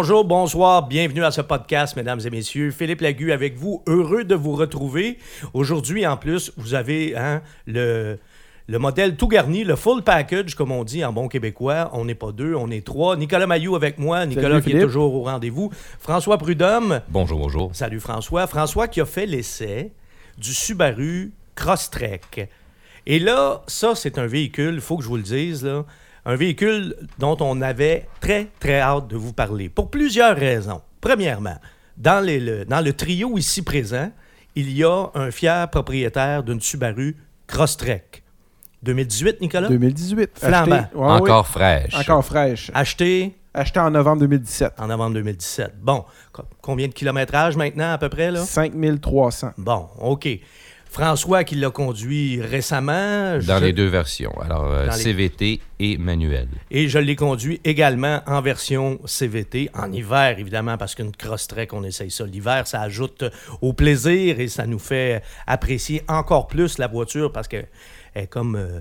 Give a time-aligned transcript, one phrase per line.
[0.00, 2.70] Bonjour, bonsoir, bienvenue à ce podcast, mesdames et messieurs.
[2.70, 5.18] Philippe Lagu avec vous, heureux de vous retrouver.
[5.54, 8.16] Aujourd'hui, en plus, vous avez hein, le,
[8.68, 11.90] le modèle tout garni, le full package, comme on dit en bon québécois.
[11.94, 13.16] On n'est pas deux, on est trois.
[13.16, 15.72] Nicolas Mayou avec moi, Nicolas Salut, qui est toujours au rendez-vous.
[15.98, 17.70] François Prudhomme, Bonjour, bonjour.
[17.74, 18.46] salut François.
[18.46, 19.90] François qui a fait l'essai
[20.38, 22.48] du Subaru Crosstrek.
[23.04, 25.84] Et là, ça, c'est un véhicule, il faut que je vous le dise, là,
[26.28, 29.68] un véhicule dont on avait très, très hâte de vous parler.
[29.70, 30.82] Pour plusieurs raisons.
[31.00, 31.56] Premièrement,
[31.96, 34.10] dans, les- le, dans le trio ici présent,
[34.54, 38.22] il y a un fier propriétaire d'une Subaru Crosstrek.
[38.82, 39.68] 2018, Nicolas?
[39.68, 40.30] 2018.
[40.34, 40.76] Flambant.
[40.76, 41.52] Acheté- ouais, Encore oui.
[41.52, 41.94] fraîche.
[41.94, 42.70] Encore fraîche.
[42.74, 43.34] Acheté?
[43.54, 44.74] Acheté en novembre 2017.
[44.78, 45.72] en novembre 2017.
[45.80, 48.40] Bon, co- combien de kilométrage maintenant à peu près, là?
[48.44, 49.52] 5300.
[49.56, 50.28] Bon, OK.
[50.90, 53.38] François qui l'a conduit récemment.
[53.46, 54.32] Dans je- les deux versions.
[54.40, 56.48] Alors, euh, les- CVT et manuel.
[56.70, 61.84] Et je l'ai conduit également en version CVT, en hiver évidemment, parce qu'une cross-trek, on
[61.84, 62.24] essaye ça.
[62.24, 63.24] L'hiver, ça ajoute
[63.60, 67.68] au plaisir et ça nous fait apprécier encore plus la voiture parce qu'elle
[68.14, 68.80] est comme euh,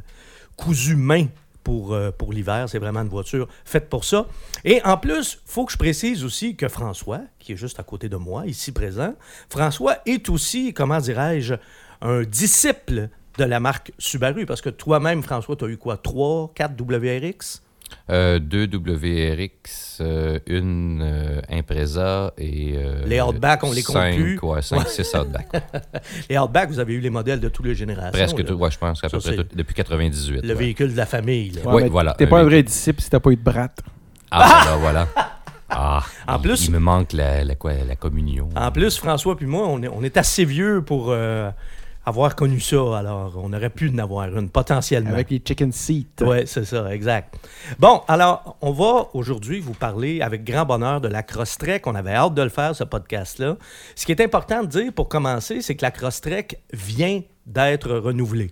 [0.55, 1.25] cousue main
[1.63, 2.67] pour, euh, pour l'hiver.
[2.69, 4.25] C'est vraiment une voiture faite pour ça.
[4.63, 8.07] Et en plus, faut que je précise aussi que François, qui est juste à côté
[8.07, 9.13] de moi, ici présent,
[9.49, 11.55] François est aussi, comment dirais-je,
[12.01, 16.51] un disciple de la marque Subaru, parce que toi-même, François, tu as eu quoi, 3,
[16.55, 17.61] 4 WRX?
[18.09, 22.73] Euh, deux WRX, euh, une euh, Impreza et.
[22.75, 24.39] euh, Les Outback, on les compte cinq, plus.
[24.41, 25.47] Ouais, 5, 6 Outback.
[26.29, 28.11] Les Outback, vous avez eu les modèles de toutes les générations.
[28.11, 30.41] Presque tout, ouais, je pense peu près tout- depuis 98.
[30.41, 30.53] Le ouais.
[30.53, 31.51] véhicule de la famille.
[31.51, 31.61] là.
[31.65, 33.69] Ouais, Oui, voilà, T'es pas un vrai disciple si t'as pas eu de brat.
[34.31, 35.31] Ah, voilà, voilà.
[35.69, 38.49] Ah, En il, plus- il me manque la, la, quoi, la communion.
[38.55, 41.49] En plus, François puis moi, on est, on est assez vieux pour euh,
[42.07, 42.97] avoir connu ça.
[42.97, 45.11] Alors, on aurait pu en avoir une, potentiellement.
[45.11, 46.05] Avec les chicken seats.
[46.21, 47.37] Oui, c'est ça, exact.
[47.79, 51.85] Bon, alors, on va aujourd'hui vous parler avec grand bonheur de la Crosstrek.
[51.85, 53.57] On avait hâte de le faire, ce podcast-là.
[53.93, 58.51] Ce qui est important de dire pour commencer, c'est que la Crosstrek vient d'être renouvelée.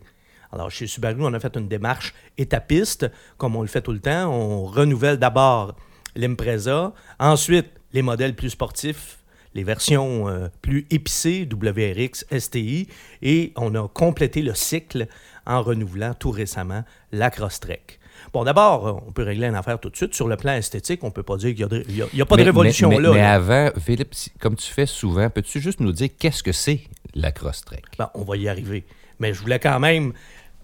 [0.51, 3.99] Alors, chez Subaru, on a fait une démarche étapiste, comme on le fait tout le
[3.99, 4.33] temps.
[4.33, 5.75] On renouvelle d'abord
[6.17, 9.19] l'Impreza, ensuite les modèles plus sportifs,
[9.55, 12.87] les versions euh, plus épicées, WRX, STI,
[13.21, 15.07] et on a complété le cycle
[15.47, 17.99] en renouvelant tout récemment la Crosstrek.
[18.33, 20.13] Bon, d'abord, euh, on peut régler une affaire tout de suite.
[20.13, 21.59] Sur le plan esthétique, on peut pas dire qu'il
[22.15, 23.11] y a, pas de révolution mais, mais- là.
[23.13, 26.81] Mais avant, Philippe, comme tu fais souvent, peux-tu juste nous dire qu'est-ce que c'est
[27.13, 27.85] la Crosstrek?
[27.97, 28.85] Bon, on va y arriver.
[29.19, 30.11] Mais je voulais quand même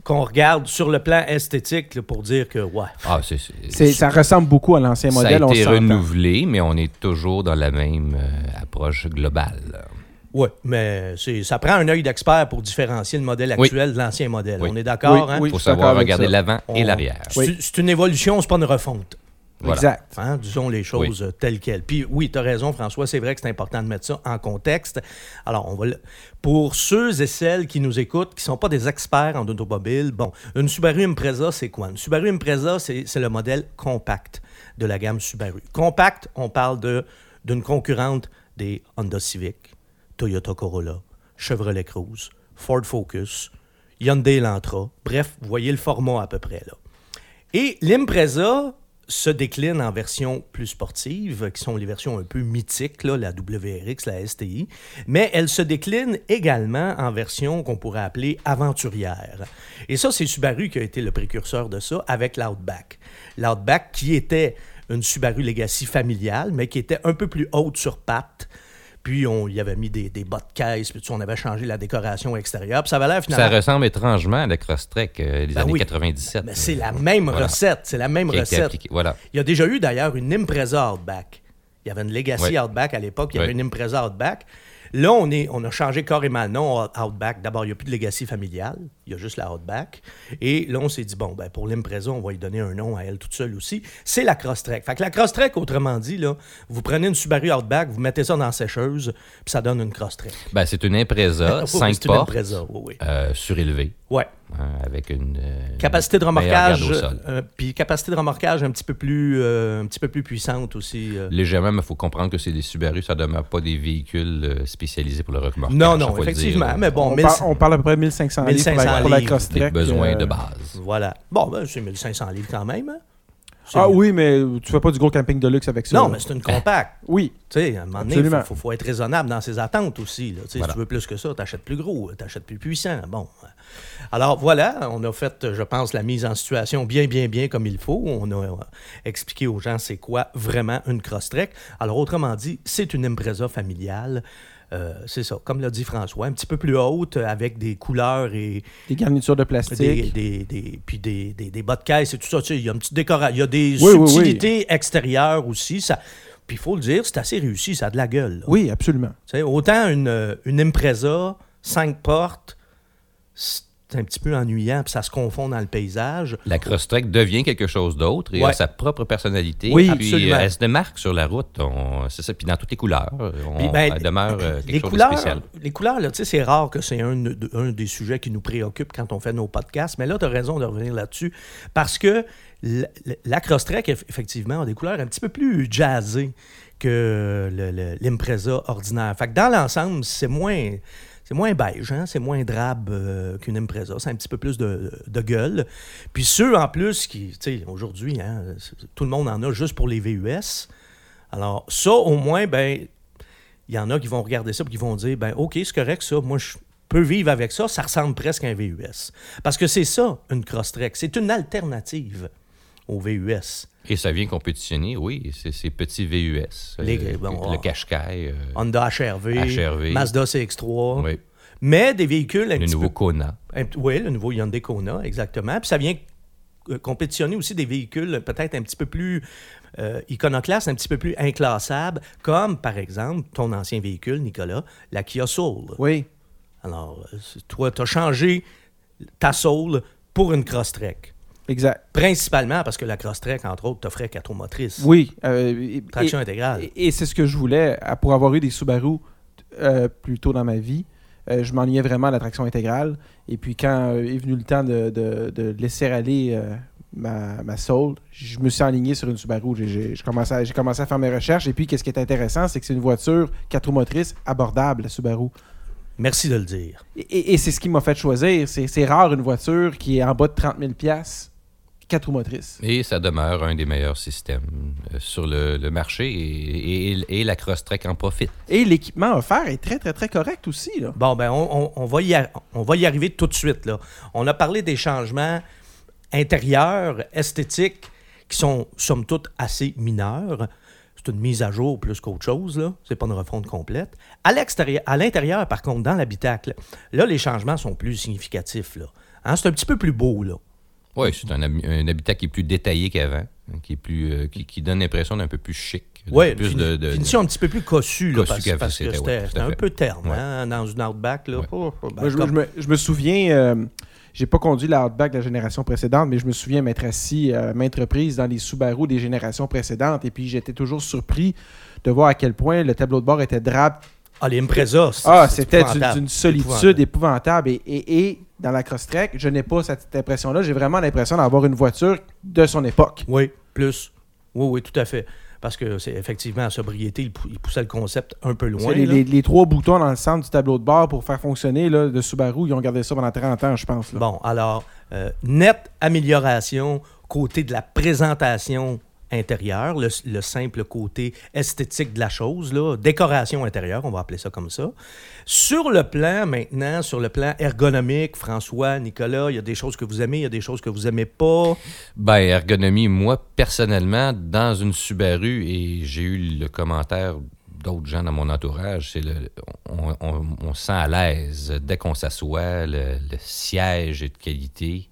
[0.04, 3.38] qu'on regarde sur le plan esthétique là, pour dire que, ouais, Ah, c'est.
[3.38, 5.44] c'est- C'est- Ça ressemble beaucoup à l'ancien Ça modèle.
[5.44, 9.86] a on été renouvelé, mais on est toujours dans la même euh, approche globale.
[10.34, 13.68] ouais, mais c'est, ça prend un œil d'expert pour différencier le modèle Oui.
[13.68, 14.60] actuel de l'ancien modèle.
[14.62, 14.70] Oui.
[14.72, 15.38] On est d'accord, Oui, hein?
[15.42, 15.50] oui.
[15.50, 16.32] Il faut suis d'accord savoir avec regarder ça.
[16.32, 17.22] l'avant et l'arrière.
[17.30, 17.58] C'est, Oui.
[17.60, 19.18] c'est une évolution, c'est pas une refonte.
[19.62, 19.76] Voilà.
[19.76, 20.14] Exact.
[20.18, 21.84] Hein, disons les choses euh, telles quelles.
[21.84, 24.38] Puis oui, tu as raison, François, c'est vrai que c'est important de mettre ça en
[24.40, 25.02] contexte.
[25.46, 26.02] Alors, on va le-
[26.42, 30.12] pour ceux et celles qui nous écoutent, qui ne sont pas des experts en automobile,
[30.12, 31.90] bon, une Subaru Impreza, c'est quoi?
[31.90, 34.42] Une Subaru Impreza, c'est le modèle compact
[34.78, 35.62] de la gamme Subaru.
[35.74, 37.06] Compact, on parle de
[37.46, 39.74] d'une concurrente des Honda Civic,
[40.18, 41.02] Toyota Corolla,
[41.38, 43.52] Chevrolet Cruze, Ford Focus,
[44.00, 44.90] Hyundai Elantra.
[45.06, 46.74] Bref, vous voyez le format à peu près là.
[47.54, 48.74] Et l'Impreza
[49.12, 54.06] se décline en versions plus sportives, qui sont les versions un peu mythiques, la WRX,
[54.06, 54.68] la STI,
[55.06, 59.46] mais elle se décline également en version qu'on pourrait appeler aventurière.
[59.90, 63.00] Et ça, c'est Subaru qui a été le précurseur de ça avec l'Outback.
[63.38, 64.56] L'Outback qui était
[64.90, 68.48] une Subaru Legacy familiale, mais qui était un peu plus haute sur pattes.
[69.04, 71.78] Puis on y avait mis des, des bas de caisse, puis on avait changé la
[71.78, 72.84] décoration extérieure.
[72.84, 73.50] Puis ça avait l'air finalement...
[73.50, 75.80] Ça ressemble étrangement à la Crosstrek euh, des Ben années oui.
[75.80, 76.44] 97.
[76.46, 77.48] Mais c'est la même Voilà.
[77.48, 78.78] recette, c'est la même recette.
[78.92, 79.16] Voilà.
[79.34, 81.42] Il y a déjà eu d'ailleurs une Impreza Outback.
[81.84, 82.60] Il y avait une Legacy Oui.
[82.60, 83.60] Outback à l'époque, il y avait Oui.
[83.60, 84.46] une Impreza Outback.
[84.94, 87.42] Là, on, est, on a changé carrément le nom Outback.
[87.42, 88.78] D'abord, il n'y a plus de Legacy familiale,
[89.12, 90.02] il y a juste la Outback.
[90.40, 92.96] Et là, on s'est dit, bon, ben, pour l'Impreza, on va lui donner un nom
[92.96, 93.84] à elle toute seule aussi.
[94.06, 94.86] C'est la Crosstrek.
[94.86, 96.36] Fait que la Crosstrek, autrement dit, là,
[96.70, 99.12] vous prenez une Subaru Outback, vous mettez ça dans la sécheuse,
[99.44, 100.34] puis ça donne une Crosstrek.
[100.54, 102.98] Ben, c'est une Impreza, Oui, 5 c'est une portes, Impreza, oui, oui.
[103.04, 104.28] euh, surélevée, Ouais.
[104.60, 105.38] hein, avec une.
[105.42, 106.84] euh, Capacité de remorquage,
[107.28, 110.76] euh, puis capacité de remorquage un petit peu plus, euh, un petit peu plus puissante
[110.76, 111.18] aussi.
[111.18, 111.28] euh.
[111.32, 114.44] Légèrement, mais il faut comprendre que c'est des Subaru, ça ne demeure pas des véhicules
[114.44, 115.78] euh, spécialisés pour le remorquage.
[115.78, 116.66] Non, non, effectivement.
[116.68, 119.01] dire, mais euh, bon, on, 1000 par- on parle à peu près de 1500 livres
[119.02, 119.22] pour 1500 la.
[119.22, 119.64] Crosstrek.
[119.64, 120.80] Des besoins euh, de base.
[120.82, 121.14] Voilà.
[121.32, 122.90] Bon, ben, c'est 1500 livres quand même.
[122.90, 122.98] hein?
[123.64, 125.96] C'est Ah oui, mais tu fais pas du gros camping de luxe avec ça.
[125.96, 126.14] Non, là.
[126.14, 126.98] mais c'est une compacte.
[127.08, 128.44] Oui, Tu sais, à un moment donné, il Absolument.
[128.44, 130.32] faut, être raisonnable dans ses attentes aussi.
[130.34, 130.42] là.
[130.44, 130.74] Tu sais, Voilà.
[130.74, 133.00] Si tu veux plus que ça, t'achètes plus gros, t'achètes plus puissant.
[133.08, 133.28] Bon.
[134.12, 137.66] Alors voilà, on a fait, je pense, la mise en situation bien, bien, bien comme
[137.66, 138.02] il faut.
[138.06, 138.56] On a euh,
[139.06, 141.52] expliqué aux gens c'est quoi vraiment une cross-trek.
[141.80, 144.24] Alors autrement dit, c'est une Impreza familiale.
[144.74, 147.76] Euh, c'est ça, comme l'a dit François, un petit peu plus haute, euh, avec des
[147.76, 149.78] couleurs et des garnitures de plastique.
[149.78, 152.42] des, des, des- puis des, des, des bas de caisse et tout ça.
[152.42, 153.36] Tu sais, il y a une petite décoration.
[153.36, 154.08] Il y a des Oui, oui, oui.
[154.10, 155.82] subtilités extérieures aussi.
[155.82, 156.00] Ça,
[156.48, 158.40] puis il faut le dire, c'est assez réussi, ça a de la gueule.
[158.40, 158.46] là.
[158.48, 159.12] Oui, absolument.
[159.28, 162.58] Tu sais, autant une, euh, une Impreza, cinq portes,
[163.36, 163.64] c'est
[163.96, 166.38] un petit peu ennuyant, puis ça se confond dans le paysage.
[166.46, 168.50] La Crosstrek devient quelque chose d'autre et Ouais.
[168.50, 169.70] a sa propre personnalité.
[169.74, 170.36] Oui, puis absolument.
[170.36, 171.58] euh, elle se démarque sur la route.
[171.60, 172.34] on- C'est ça.
[172.34, 175.10] Puis dans toutes les couleurs, on, Puis, ben, elle demeure euh, quelque les chose couleurs,
[175.12, 175.42] de spécial.
[175.62, 178.32] les couleurs, là, tu sais, c'est rare que c'est un, de- un des sujets qui
[178.32, 181.34] nous préoccupe quand on fait nos podcasts, mais là, tu as raison de revenir là-dessus,
[181.74, 182.26] parce que
[182.64, 182.88] la,
[183.26, 186.32] la Crosstrek, eff- effectivement, a des couleurs un petit peu plus jazzées
[186.80, 189.16] que l'Impreza ordinaire.
[189.18, 190.72] Fait que dans l'ensemble, c'est moins...
[191.32, 192.06] C'est moins beige, hein?
[192.06, 193.96] c'est moins drabe euh, qu'une Impreza.
[194.00, 195.66] C'est un petit peu plus de, de gueule.
[196.12, 197.34] Puis ceux, en plus, qui,
[197.68, 198.44] aujourd'hui, hein,
[198.96, 200.68] tout le monde en a juste pour les VUS.
[201.32, 202.86] Alors, ça, au moins, ben,
[203.70, 205.74] il y en a qui vont regarder ça et qui vont dire ben OK, c'est
[205.74, 206.58] correct ça, moi je
[206.90, 209.14] peux vivre avec ça, ça ressemble presque à un VUS.
[209.42, 212.30] Parce que c'est ça une Crosstrek, c'est une alternative
[212.92, 213.68] au VUS.
[213.90, 216.76] Et ça vient compétitionner, oui, c'est ces petits VUS.
[216.80, 217.62] Les- euh, bon, le ah.
[217.62, 219.92] Qashqai, euh, Honda HRV, HRV.
[219.94, 221.20] Mazda CX3, oui,
[221.62, 223.38] mais des véhicules un le petit nouveau peu Kona.
[223.56, 225.60] un oui, le nouveau Hyundai Kona, exactement.
[225.60, 225.96] Puis ça vient
[226.70, 229.24] euh, compétitionner aussi des véhicules peut-être un petit peu plus
[229.80, 235.02] euh, iconoclastes, un petit peu plus inclassables, comme par exemple ton ancien véhicule, Nicolas, la
[235.04, 235.74] Kia Soul.
[235.80, 236.06] Oui.
[236.62, 237.18] Alors, euh,
[237.48, 238.44] toi, tu as changé
[239.18, 239.82] ta Soul
[240.14, 241.11] pour une Crosstrek.
[241.52, 241.82] Exact.
[241.94, 244.82] Principalement parce que la Crosstrek, entre autres, t'offrait quatre roues motrices.
[244.86, 245.12] Oui.
[245.26, 246.64] euh, et- Traction et- intégrale.
[246.64, 247.78] Et, et c'est ce que je voulais.
[248.02, 248.98] Pour avoir eu des Subaru
[249.60, 250.86] euh, plus tôt dans ma vie,
[251.30, 252.98] euh, je m'ennuyais vraiment à la traction intégrale.
[253.28, 256.40] Et puis quand est venu le temps de, de- de laisser aller
[256.96, 259.56] ma, ma Soul, je me suis aligné sur une Subaru.
[259.68, 261.48] J'ai- commencé, à- j'ai commencé à faire mes recherches.
[261.48, 264.84] Et puis, qu'est-ce qui est intéressant, c'est que c'est une voiture quatre roues motrices abordable,
[264.84, 265.28] la Subaru.
[265.98, 266.84] Merci de le dire.
[266.96, 268.48] Et, c'est ce qui m'a fait choisir.
[268.48, 270.72] C'est rare une voiture qui est en bas de 30 000
[271.92, 272.58] quatre roues motrices.
[272.64, 277.24] Et ça demeure un des meilleurs systèmes euh, sur le, le marché et, et- et
[277.24, 278.32] la Crosstrek en profite.
[278.50, 280.72] Et l'équipement offert est très, très, très correct aussi.
[280.80, 280.94] Là.
[280.96, 283.66] Bon, ben, on, on- on va y ar- on va y arriver tout de suite.
[283.66, 283.80] Là.
[284.14, 285.42] On a parlé des changements
[286.14, 287.90] intérieurs, esthétiques,
[288.30, 290.48] qui sont, somme toute, assez mineurs.
[290.96, 292.74] C'est une mise à jour plus qu'autre chose, là.
[292.88, 293.98] C'est pas une refonte complète.
[294.24, 296.54] À l'extérieur, à l'intérieur, par contre, dans l'habitacle,
[296.94, 298.86] là, les changements sont plus significatifs, là.
[299.26, 300.36] Hein, c'est un petit peu plus beau, là.
[300.96, 303.18] Oui, c'est un, un habitat qui est plus détaillé qu'avant,
[303.54, 305.84] hein, qui, est plus, euh, qui, qui donne l'impression d'un peu plus chic.
[306.12, 309.00] Oui, plus de, de- finition un petit peu plus cossue, là, Cossu parce, que c'était,
[309.00, 310.18] ouais, à un peu terne, Ouais.
[310.18, 311.40] hein, dans une Outback, là.
[311.40, 311.46] Ouais.
[311.52, 313.56] Oh, ben, Moi, je, comme- je me, je me souviens, euh,
[314.14, 317.32] j'ai pas conduit la Outback de la génération précédente, mais je me souviens m'être assis
[317.32, 321.36] euh, maintes reprises dans les Subaru des générations précédentes, et puis j'étais toujours surpris
[321.84, 323.76] de voir à quel point le tableau de bord était drabe.
[324.20, 326.10] Ah, les Impreza, Ah, c'était d'une- épouvantable.
[326.10, 327.50] solitude épouvantable.
[327.50, 330.42] Et, et- et dans la Crosstrek, je n'ai pas cette impression-là.
[330.42, 333.06] J'ai vraiment l'impression d'avoir une voiture de son époque.
[333.08, 333.92] Oui, plus.
[334.36, 335.06] Oui, oui, tout à fait.
[335.40, 338.74] Parce que c'est effectivement à sobriété, il, pou- il poussait le concept un peu loin.
[338.74, 338.94] Les, là.
[338.94, 341.88] les- les trois boutons dans le centre du tableau de bord pour faire fonctionner là,
[341.88, 343.92] de Subaru, ils ont gardé ça pendant 30 ans, je pense.
[343.94, 344.00] là.
[344.00, 348.80] Bon, alors, euh, nette amélioration côté de la présentation
[349.12, 354.18] intérieure, le, le simple côté esthétique de la chose, là, décoration intérieure, on va appeler
[354.18, 354.72] ça comme ça.
[355.26, 359.76] Sur le plan maintenant, sur le plan ergonomique, François, Nicolas, il y a des choses
[359.76, 361.58] que vous aimez, il y a des choses que vous aimez pas?
[361.96, 367.16] Ben, ergonomie, moi, personnellement, dans une Subaru, et j'ai eu le commentaire
[367.64, 369.14] d'autres gens dans mon entourage, c'est le,
[369.70, 374.90] on, on- on se sent à l'aise dès qu'on s'assoit, le, siège est de qualité,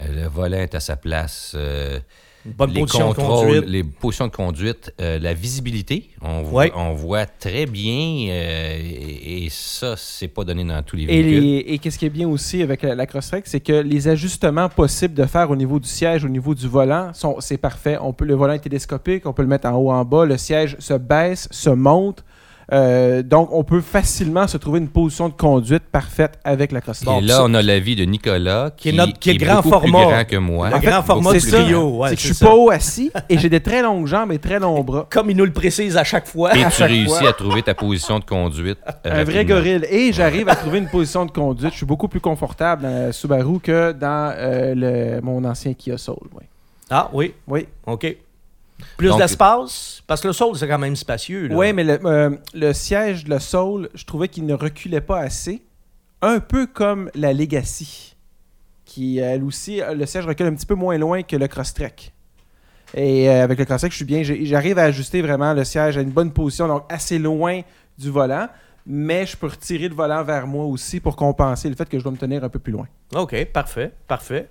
[0.00, 2.00] euh, le volant est à sa place, euh,
[2.44, 3.64] bonne les position de contrôles, conduite.
[3.68, 6.72] les positions de conduite, euh, la visibilité, on voit, Ouais.
[6.74, 11.06] on voit très bien, euh, et, et ça, c'est pas donné dans tous les Et,
[11.06, 11.40] véhicules.
[11.42, 14.68] les- et qu'est-ce qui est bien aussi avec la, la Crosstrek, c'est que les ajustements
[14.68, 17.96] possibles de faire au niveau du siège, au niveau du volant, sont c'est parfait.
[18.00, 20.36] On peut, le volant est télescopique, on peut le mettre en haut, en bas, le
[20.36, 22.24] siège se baisse, se monte.
[22.72, 26.80] Euh, donc, on peut facilement se trouver une position de conduite parfaite avec la.
[27.04, 29.80] Bon, et là, on a l'avis de Nicolas, Qui est notre- qui est grand beaucoup
[29.80, 30.68] plus grand que moi.
[30.70, 31.98] Le En fait, grand format du trio.
[31.98, 32.46] ouais, c'est que je suis ça.
[32.46, 35.06] pas haut assis et j'ai des très longues jambes et très longs bras.
[35.10, 36.56] Comme il nous le précise à chaque fois.
[36.56, 37.28] Et à tu réussis fois.
[37.28, 38.78] à trouver ta position de conduite.
[39.04, 39.84] Un vrai gorille.
[39.90, 41.72] Et j'arrive à trouver une position de conduite.
[41.72, 45.98] Je suis beaucoup plus confortable dans la Subaru que dans euh, le, mon ancien Kia
[45.98, 46.16] Soul.
[46.34, 46.46] ouais.
[46.90, 47.66] Ah oui, Oui.
[47.86, 48.16] OK.
[48.96, 51.48] Plus Donc- d'espace, parce que le sol, c'est quand même spacieux.
[51.52, 55.20] Oui, mais le, euh, le siège de la Soul, je trouvais qu'il ne reculait pas
[55.20, 55.62] assez.
[56.20, 58.14] Un peu comme la Legacy,
[58.84, 62.12] qui, elle aussi, euh, le siège recule un petit peu moins loin que le Crosstrek.
[62.94, 64.22] Et euh, avec le Crosstrek, je suis bien.
[64.22, 67.62] J'arrive à ajuster vraiment le siège à une bonne position, donc assez loin
[67.98, 68.48] du volant.
[68.84, 72.02] Mais je peux retirer le volant vers moi aussi pour compenser le fait que je
[72.02, 72.86] dois me tenir un peu plus loin.
[73.14, 74.48] OK, parfait, parfait.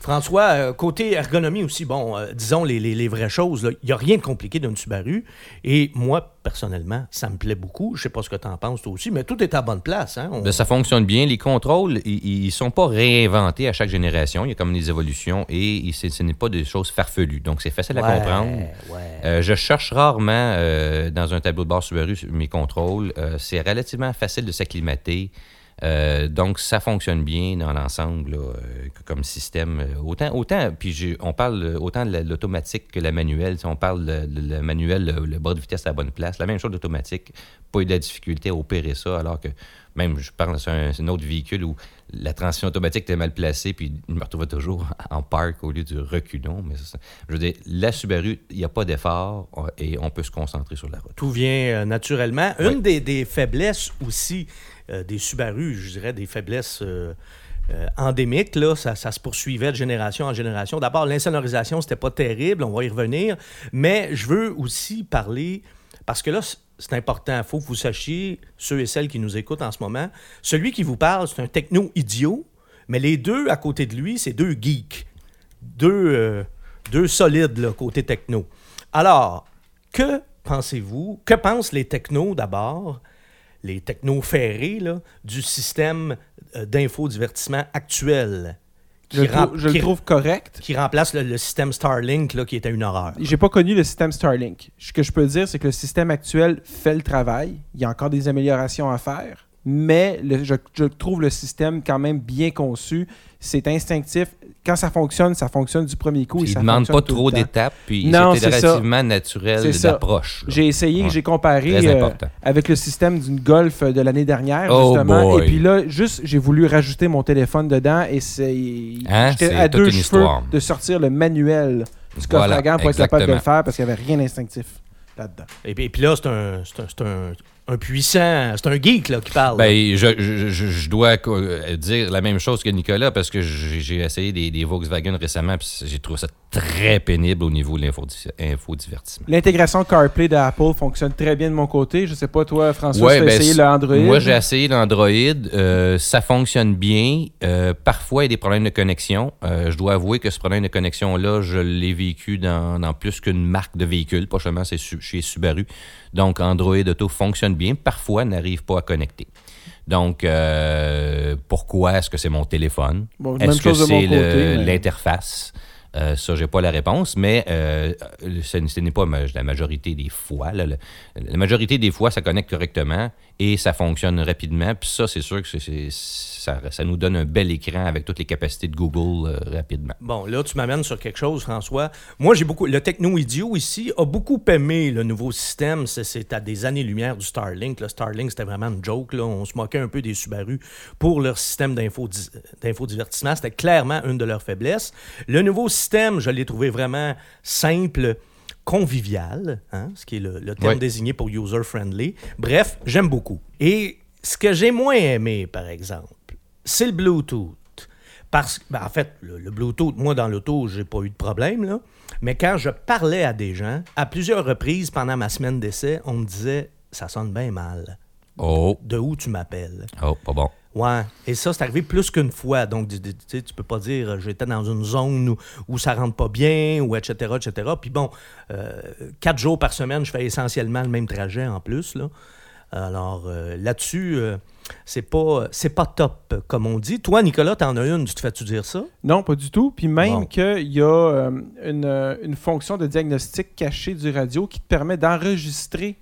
[0.00, 3.92] François, euh, côté ergonomie aussi, bon, euh, disons les, les- les vraies choses, il n'y
[3.92, 5.24] a rien de compliqué d'une Subaru.
[5.64, 7.96] Et moi, personnellement, ça me plaît beaucoup.
[7.96, 9.80] Je sais pas ce que tu en penses toi aussi, mais tout est à bonne
[9.82, 10.16] place.
[10.16, 10.30] Hein?
[10.32, 11.26] On- Ben, ça fonctionne bien.
[11.26, 14.44] Les contrôles, ils ne sont pas réinventés à chaque génération.
[14.44, 17.40] Il y a comme des évolutions et ce n'est pas des choses farfelues.
[17.40, 18.52] Donc, c'est facile à comprendre.
[18.90, 18.98] ouais.
[19.24, 23.12] Euh, je cherche rarement euh, dans un tableau de bord Subaru mes contrôles.
[23.38, 25.30] C'est relativement facile de s'acclimater.
[25.84, 28.52] Euh, donc, ça fonctionne bien dans l'ensemble euh,
[29.04, 29.86] comme système.
[30.04, 33.58] Autant, autant puis on parle autant de la- l'automatique que la manuelle.
[33.58, 36.10] Si on parle de, de la manuelle, le, le bras de vitesse à la bonne
[36.10, 36.38] place.
[36.38, 37.32] La même chose d'automatique.
[37.70, 39.48] Pas eu de la difficulté à opérer ça, alors que
[39.94, 41.76] même je parle sur un, autre véhicule où
[42.12, 45.84] la transition automatique était mal placée, puis je me retrouvais toujours en parc au lieu
[45.84, 46.62] du reculon.
[46.66, 50.22] Mais ça, je veux dire, la Subaru, il n'y a pas d'effort et on peut
[50.22, 51.12] se concentrer sur la route.
[51.14, 52.52] Tout vient euh, naturellement.
[52.58, 52.72] Oui.
[52.72, 54.46] Une des, des faiblesses aussi
[54.88, 57.14] des Subaru, je dirais des faiblesses euh,
[57.70, 60.80] euh, endémiques, là, ça, se poursuivait de génération en génération.
[60.80, 63.36] D'abord, l'insonorisation, c'était pas terrible, on va y revenir.
[63.72, 65.62] Mais je veux aussi parler,
[66.06, 66.40] parce que là,
[66.78, 69.82] c'est important, il faut que vous sachiez, ceux et celles qui nous écoutent en ce
[69.82, 70.08] moment,
[70.40, 72.46] celui qui vous parle, c'est un techno-idiot,
[72.88, 75.06] mais les deux à côté de lui, c'est deux geeks.
[75.60, 76.44] Deux, euh,
[76.90, 78.46] deux solides, là, côté techno.
[78.94, 79.46] Alors,
[79.92, 81.20] que pensez-vous?
[81.26, 83.02] Que pensent les technos d'abord,
[83.62, 86.16] les technos ferrés, là, du système
[86.56, 88.58] euh, d'infodivertissement actuel?
[89.12, 90.58] Je, le rem- trou- je le qui- trouve correct.
[90.60, 93.14] qui remplace le, le système Starlink, là, qui était une horreur.
[93.18, 94.70] J'ai pas connu le système Starlink.
[94.78, 97.56] Ce que je peux dire, c'est que le système actuel fait le travail.
[97.74, 99.47] Il y a encore des améliorations à faire.
[99.70, 103.06] Mais le- je, je trouve le système quand même bien conçu.
[103.38, 104.28] C'est instinctif.
[104.64, 106.40] Quand ça fonctionne, ça fonctionne du premier coup.
[106.40, 108.72] et Il ça ne demande pas trop d'étapes, puis c'est ça.
[108.72, 109.92] relativement naturel C'est ça.
[109.92, 110.42] d'approche.
[110.42, 110.54] là.
[110.54, 111.10] J'ai essayé, Ouais.
[111.10, 112.08] j'ai comparé euh,
[112.42, 115.22] avec le système d'une Golf de l'année dernière, Oh justement.
[115.22, 115.42] boy.
[115.42, 118.56] Et puis là, juste, j'ai voulu rajouter mon téléphone dedans et c'est.
[119.08, 119.30] Hein?
[119.32, 120.42] J'étais à toute deux une cheveux histoire.
[120.50, 121.84] de sortir le manuel
[122.18, 124.02] du coffre Voilà, à gants pour être capable de le faire parce qu'il n'y avait
[124.02, 124.66] rien d'instinctif
[125.16, 125.44] là-dedans.
[125.64, 127.32] Et, puis- et puis là, c'est un, c'est un, c'est un-
[127.70, 129.58] un puissant, c'est un geek là, qui parle.
[129.58, 133.42] Ben, je, je- je- je dois euh, dire la même chose que Nicolas parce que
[133.42, 137.76] j'ai j'ai essayé des, des Volkswagen récemment puis j'ai trouvé ça très pénible au niveau
[137.78, 139.26] de l'infodi- infodivertissement.
[139.28, 142.06] L'intégration CarPlay d'Apple fonctionne très bien de mon côté.
[142.06, 143.96] Je sais pas, toi, François, Ouais, tu as ben, essayé c'est- le Android.
[143.96, 145.08] Moi, j'ai essayé l'Android.
[145.08, 147.26] euh, ça fonctionne bien.
[147.44, 149.32] Euh, parfois, il y a des problèmes de connexion.
[149.44, 153.20] Euh, je dois avouer que ce problème de connexion-là, je l'ai vécu dans, dans plus
[153.20, 154.26] qu'une marque de véhicule.
[154.26, 155.66] Pas seulement c'est chez Subaru.
[156.14, 157.74] Donc, Android Auto fonctionne bien.
[157.74, 159.26] Parfois, n'arrive pas à connecter.
[159.86, 160.24] Donc,
[161.48, 163.06] pourquoi est-ce que c'est mon téléphone?
[163.18, 165.52] Bon, Est-ce que c'est mais- l'interface?
[165.96, 167.94] Euh, ça, j'ai pas la réponse, mais euh,
[168.42, 170.52] ce, n'est pas la majorité des fois.
[170.52, 170.76] la
[171.36, 174.74] majorité des fois, ça connecte correctement et ça fonctionne rapidement.
[174.74, 175.48] Puis ça, c'est sûr que
[175.90, 179.94] ça, nous donne un bel écran avec toutes les capacités de Google euh, rapidement.
[180.00, 181.90] Bon, là, tu m'amènes sur quelque chose, François.
[182.18, 182.66] Moi, j'ai beaucoup.
[182.66, 185.86] Le techno-idiot ici a beaucoup aimé le nouveau système.
[185.86, 187.80] C'est- à des années-lumière du Starlink.
[187.80, 189.14] Le Starlink, c'était vraiment une joke.
[189.14, 190.58] On se moquait un peu des Subaru
[190.98, 192.30] pour leur système d'infodi-
[192.62, 193.36] d'infodivertissement.
[193.36, 194.92] C'était clairement une de leurs faiblesses.
[195.26, 198.16] Le nouveau système, je l'ai trouvé vraiment simple
[198.68, 202.14] convivial, hein, ce qui est le, le terme désigné pour user-friendly.
[202.38, 203.40] Bref, j'aime beaucoup.
[203.60, 206.12] Et ce que j'ai moins aimé, par exemple,
[206.66, 207.56] c'est le Bluetooth.
[208.30, 211.14] Parce que, ben, en fait, le, le Bluetooth, moi, dans l'auto, j'ai pas eu de
[211.14, 211.80] problème, là.
[212.20, 216.12] Mais quand je parlais à des gens, à plusieurs reprises pendant ma semaine d'essai, on
[216.12, 217.96] me disait ça sonne bien mal.
[218.36, 219.86] Oh, De où tu m'appelles?
[220.02, 220.48] oh, pas bon.
[220.78, 221.02] Ouais.
[221.26, 222.66] Et ça, c'est arrivé plus qu'une fois.
[222.66, 225.94] Donc, tu sais, tu peux pas dire euh, j'étais dans une zone où, où ça
[225.94, 227.72] rentre pas bien, ou etc., etc.
[227.80, 228.10] Puis bon,
[228.52, 228.80] euh,
[229.20, 232.08] quatre jours par semaine, je fais essentiellement le même trajet en plus, là.
[232.70, 234.36] Alors, euh, là-dessus, euh,
[234.84, 237.00] c'est pas, c'est pas top, comme on dit.
[237.00, 238.84] Toi, Nicolas, t'en as une, tu te fais-tu dire ça?
[239.02, 239.70] Non, pas du tout.
[239.70, 240.26] Puis même Bon.
[240.26, 241.30] qu'il y a euh,
[241.64, 241.86] une,
[242.22, 245.96] une fonction de diagnostic cachée du radio qui te permet d'enregistrer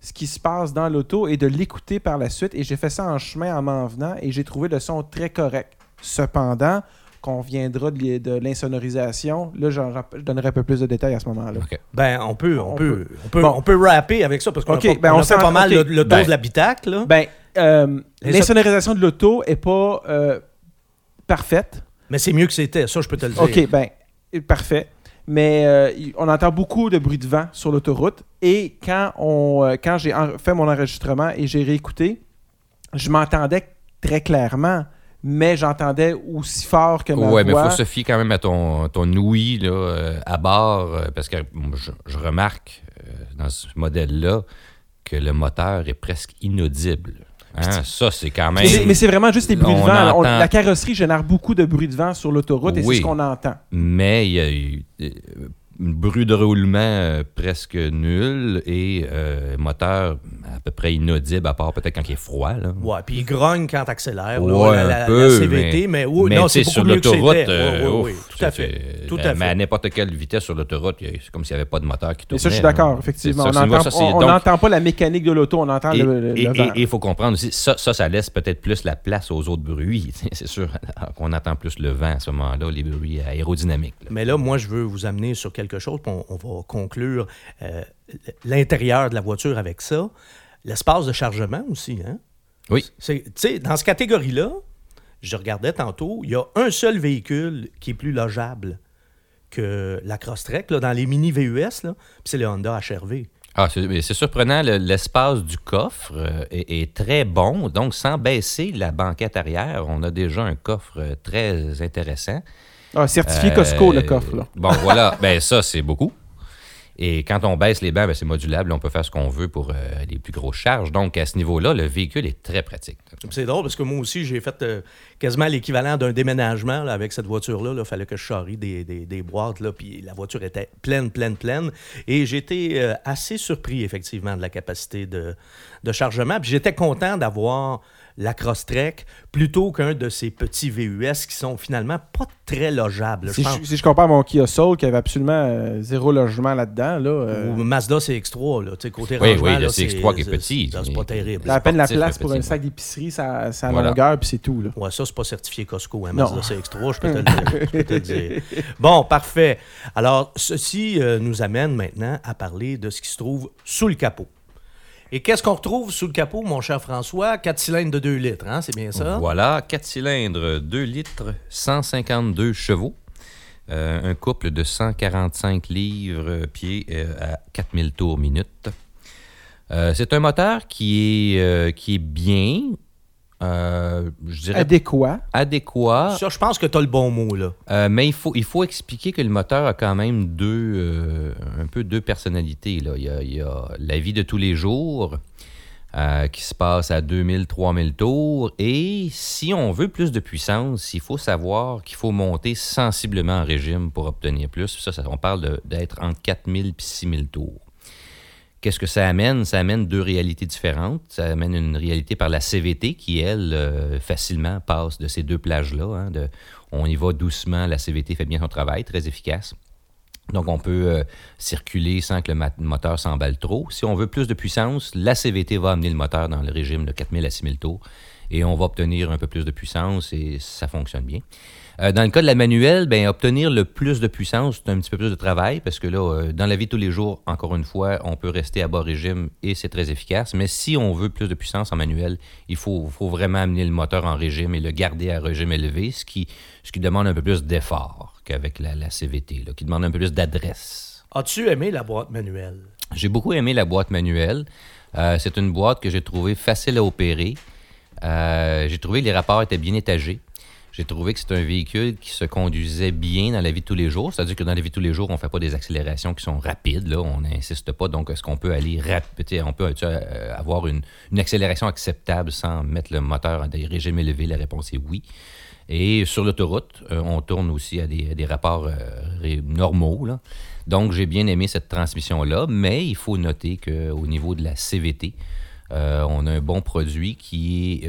[0.00, 2.54] ce qui se passe dans l'auto et de l'écouter par la suite.
[2.54, 5.30] Et j'ai fait ça en chemin en m'en venant et j'ai trouvé le son très
[5.30, 5.74] correct.
[6.02, 6.82] Cependant,
[7.20, 9.80] qu'on viendra de, l'insonorisation, là, je
[10.20, 11.60] donnerai un peu plus de détails à ce moment-là.
[11.60, 11.78] OK.
[11.92, 13.52] Ben, on peut, on, On peut, on peut, Bon.
[13.56, 15.70] on peut rapper avec ça parce qu'on Ok, a, pas- ben, a fait pas mal
[15.70, 16.24] le, le Ben.
[16.24, 17.04] de l'habitacle.
[17.06, 17.26] Ben,
[17.58, 20.40] euh, l'insonorisation de l'auto est pas euh,
[21.26, 21.82] parfaite.
[22.08, 23.42] Mais c'est mieux que c'était, ça, je peux te le dire.
[23.42, 23.86] OK, ben,
[24.48, 24.88] parfait.
[25.30, 28.24] Mais euh, on entend beaucoup de bruit de vent sur l'autoroute.
[28.42, 32.20] Et quand, on, euh, quand j'ai fait mon enregistrement et j'ai réécouté,
[32.94, 33.68] je m'entendais
[34.00, 34.84] très clairement,
[35.22, 37.70] mais j'entendais aussi fort que ma Ouais, mais il voix.
[37.70, 41.36] faut se fier quand même à ton, ton ouïe là, euh, à bord, parce que
[41.74, 42.82] je, je remarque
[43.38, 44.42] dans ce modèle-là
[45.04, 47.24] que le moteur est presque inaudible.
[47.56, 48.62] Hein, Ça, c'est quand même.
[48.64, 50.18] Mais c'est- mais c'est vraiment juste les bruits de vent.
[50.18, 53.18] On- la carrosserie génère beaucoup de bruit de vent sur l'autoroute et c'est ce qu'on
[53.18, 53.54] entend.
[53.72, 54.84] Mais il y a eu
[55.80, 60.18] euh, bruit de roulement euh, presque nul et euh, moteur
[60.56, 62.52] à peu près inaudible, à part peut-être quand il est froid.
[62.54, 62.72] Là.
[62.82, 64.42] Ouais, puis il grogne quand t'accélères.
[64.42, 67.34] Ouais, la, un la- la peu, CVT, mais, oui, mais non, tu c'est sur l'autoroute,
[67.48, 69.06] euh, Oui, oui, oui, ouf, tout à fait.
[69.08, 69.54] Tout euh, à Mais à fait.
[69.54, 72.36] n'importe quelle vitesse sur l'autoroute, c'est comme s'il n'y avait pas de moteur qui Mais
[72.38, 72.42] tournait.
[72.42, 73.44] ça, je suis d'accord, effectivement.
[73.44, 73.50] On
[74.20, 76.58] tu n'entend pas la mécanique de l'auto, on entend Et le, le- et- le et-
[76.58, 76.72] vent.
[76.74, 79.62] et il faut comprendre aussi, ça, ça, ça laisse peut-être plus la place aux autres
[79.62, 80.12] bruits.
[80.32, 80.68] C'est sûr
[81.16, 83.94] qu'on entend plus le vent à ce moment-là, les bruits aérodynamiques.
[84.02, 84.08] là.
[84.10, 87.26] Mais là, moi, je veux vous amener sur quelque chose, puis on, on va conclure
[87.62, 87.82] euh,
[88.44, 90.10] l'intérieur de la voiture avec ça.
[90.64, 92.18] L'espace de chargement aussi, hein?
[92.68, 92.90] Oui.
[93.04, 94.52] Tu sais, dans cette catégorie-là,
[95.22, 98.78] je regardais tantôt, il y a un seul véhicule qui est plus logeable
[99.50, 103.24] que la Crosstrek, là, dans les mini VUS, là, puis c'est le Honda HRV.
[103.56, 107.68] Ah, c'est surprenant, le- l'espace du coffre euh, est, est très bon.
[107.68, 112.42] Donc, sans baisser la banquette arrière, on a déjà un coffre euh, très intéressant.
[112.94, 114.34] Ah, certifié Euh, Costco, le coffre.
[114.36, 114.46] Là.
[114.56, 115.16] Bon, voilà.
[115.20, 116.12] ben ça, c'est beaucoup.
[117.02, 118.70] Et quand on baisse les bancs, ben, c'est modulable.
[118.72, 119.74] On peut faire ce qu'on veut pour euh,
[120.06, 120.92] les plus grosses charges.
[120.92, 122.98] Donc, à ce niveau-là, le véhicule est très pratique.
[123.30, 124.82] C'est drôle parce que moi aussi, j'ai fait euh,
[125.18, 127.74] quasiment l'équivalent d'un déménagement là, avec cette voiture-là.
[127.78, 131.10] Il fallait que je charrie des, des- des boîtes, là, puis la voiture était pleine,
[131.10, 131.70] pleine, pleine.
[132.06, 135.34] Et j'étais euh, assez surpris, effectivement, de la capacité de,
[135.82, 136.38] de chargement.
[136.38, 137.80] Puis j'étais content d'avoir
[138.20, 143.32] la Crosstrek plutôt qu'un de ces petits VUS qui sont finalement pas très logeables.
[143.32, 146.98] Si je, si je compare mon Kia Soul qui avait absolument euh, zéro logement là-dedans,
[146.98, 149.72] là, euh, Ou Mazda CX-3, là, côté Oui, rangement, oui, le là, CX3
[150.10, 150.70] c'est- qui est petit.
[150.84, 151.44] C'est pas terrible.
[151.46, 153.88] t'as à peine la place pour un sac d'épicerie, ça, ça a Voilà.
[153.88, 154.60] longueur, puis c'est tout.
[154.60, 154.70] Là.
[154.76, 156.24] Ouais, ça, c'est pas certifié Costco, hein, Non.
[156.34, 157.44] Mazda CX3, je peux te le dire.
[157.62, 158.42] je peux te le dire.
[158.78, 159.58] Bon, parfait.
[159.94, 163.94] Alors, ceci euh, nous amène maintenant à parler de ce qui se trouve sous le
[163.94, 164.28] capot.
[165.12, 167.36] Et qu'est-ce qu'on retrouve sous le capot, mon cher François?
[167.36, 168.62] 4 cylindres de 2 litres, hein?
[168.62, 169.18] c'est bien ça?
[169.18, 172.94] Voilà, 4 cylindres, 2 litres, 152 chevaux.
[173.70, 178.70] Euh, un couple de 145 livres pieds euh, à 4000 tours minute.
[179.70, 182.62] Euh, c'est un moteur euh, qui est bien,
[183.42, 185.20] euh, je dirais Adéquat.
[185.32, 187.52] adéquat, Ça, je pense que tu as le bon mot, là.
[187.70, 191.32] euh, mais il faut, il faut expliquer que le moteur a quand même deux, euh,
[191.58, 192.80] un peu deux personnalités.
[192.80, 192.92] Là.
[192.96, 195.16] Il, y a, il y a la vie de tous les jours
[195.96, 198.52] euh, qui se passe à 2000, 3000 tours.
[198.58, 203.44] Et si on veut plus de puissance, il faut savoir qu'il faut monter sensiblement en
[203.44, 204.68] régime pour obtenir plus.
[204.78, 207.60] Ça, ça- on parle d'être entre 4000 et 6000 tours.
[208.60, 209.46] Qu'est-ce que ça amène?
[209.46, 211.02] Ça amène deux réalités différentes.
[211.08, 215.38] Ça amène une réalité par la CVT qui, elle, euh, facilement passe de ces deux
[215.38, 215.84] plages-là.
[215.84, 216.28] hein,
[216.70, 219.54] on y va doucement, la CVT fait bien son travail, très efficace.
[220.32, 221.04] Donc, on peut euh,
[221.38, 223.66] circuler sans que le moteur s'emballe trop.
[223.70, 226.84] Si on veut plus de puissance, la CVT va amener le moteur dans le régime
[226.84, 227.80] de 4000 à 6000 tours
[228.30, 231.20] et on va obtenir un peu plus de puissance et ça fonctionne bien.
[231.80, 234.78] Euh, dans le cas de la manuelle, ben, obtenir le plus de puissance, c'est un
[234.78, 236.90] petit peu plus de travail parce que là, euh, dans la vie de tous les
[236.90, 240.34] jours, encore une fois, on peut rester à bas régime et c'est très efficace.
[240.34, 243.70] Mais si on veut plus de puissance en manuel, il faut, faut vraiment amener le
[243.70, 246.28] moteur en régime et le garder à régime élevé, ce qui,
[246.64, 249.90] ce qui demande un peu plus d'effort qu'avec la, la CVT, là, qui demande un
[249.90, 251.06] peu plus d'adresse.
[251.14, 252.60] As-tu aimé la boîte manuelle?
[252.94, 254.44] J'ai beaucoup aimé la boîte manuelle.
[254.98, 257.36] Euh, c'est une boîte que j'ai trouvée facile à opérer.
[258.02, 260.20] J'ai trouvé que les rapports étaient bien étagés.
[260.72, 263.74] J'ai trouvé que c'est un véhicule qui se conduisait bien dans la vie de tous
[263.74, 264.12] les jours.
[264.12, 266.14] C'est-à-dire que dans la vie de tous les jours, on ne fait pas des accélérations
[266.14, 266.86] qui sont rapides.
[266.86, 267.00] Là.
[267.00, 267.88] On n'insiste pas.
[267.88, 269.42] Donc, est-ce qu'on peut aller rapide?
[269.44, 270.82] On peut euh, avoir une,
[271.18, 274.26] accélération acceptable sans mettre le moteur à des régimes élevés?
[274.26, 275.02] La réponse est oui.
[275.68, 280.06] Et sur l'autoroute, euh, on tourne aussi à des, rapports euh, normaux.
[280.68, 285.14] Donc, j'ai bien aimé cette transmission-là, mais il faut noter qu'au niveau de la CVT,
[285.72, 287.84] on a un bon produit qui,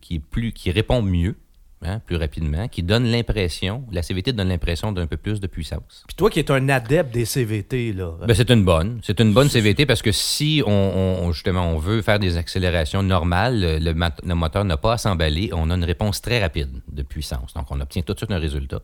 [0.00, 1.36] qui, est plus, qui répond mieux,
[1.82, 6.04] hein, plus rapidement, qui donne l'impression, la CVT donne l'impression d'un peu plus de puissance.
[6.06, 8.12] Puis toi qui es un adepte des CVT, là.
[8.26, 9.00] Ben, c'est une bonne.
[9.02, 13.78] C'est une bonne CVT parce que si on, justement on veut faire des accélérations normales,
[13.82, 17.54] le, moteur n'a pas à s'emballer, on a une réponse très rapide de puissance.
[17.54, 18.80] Donc on obtient tout de suite un résultat.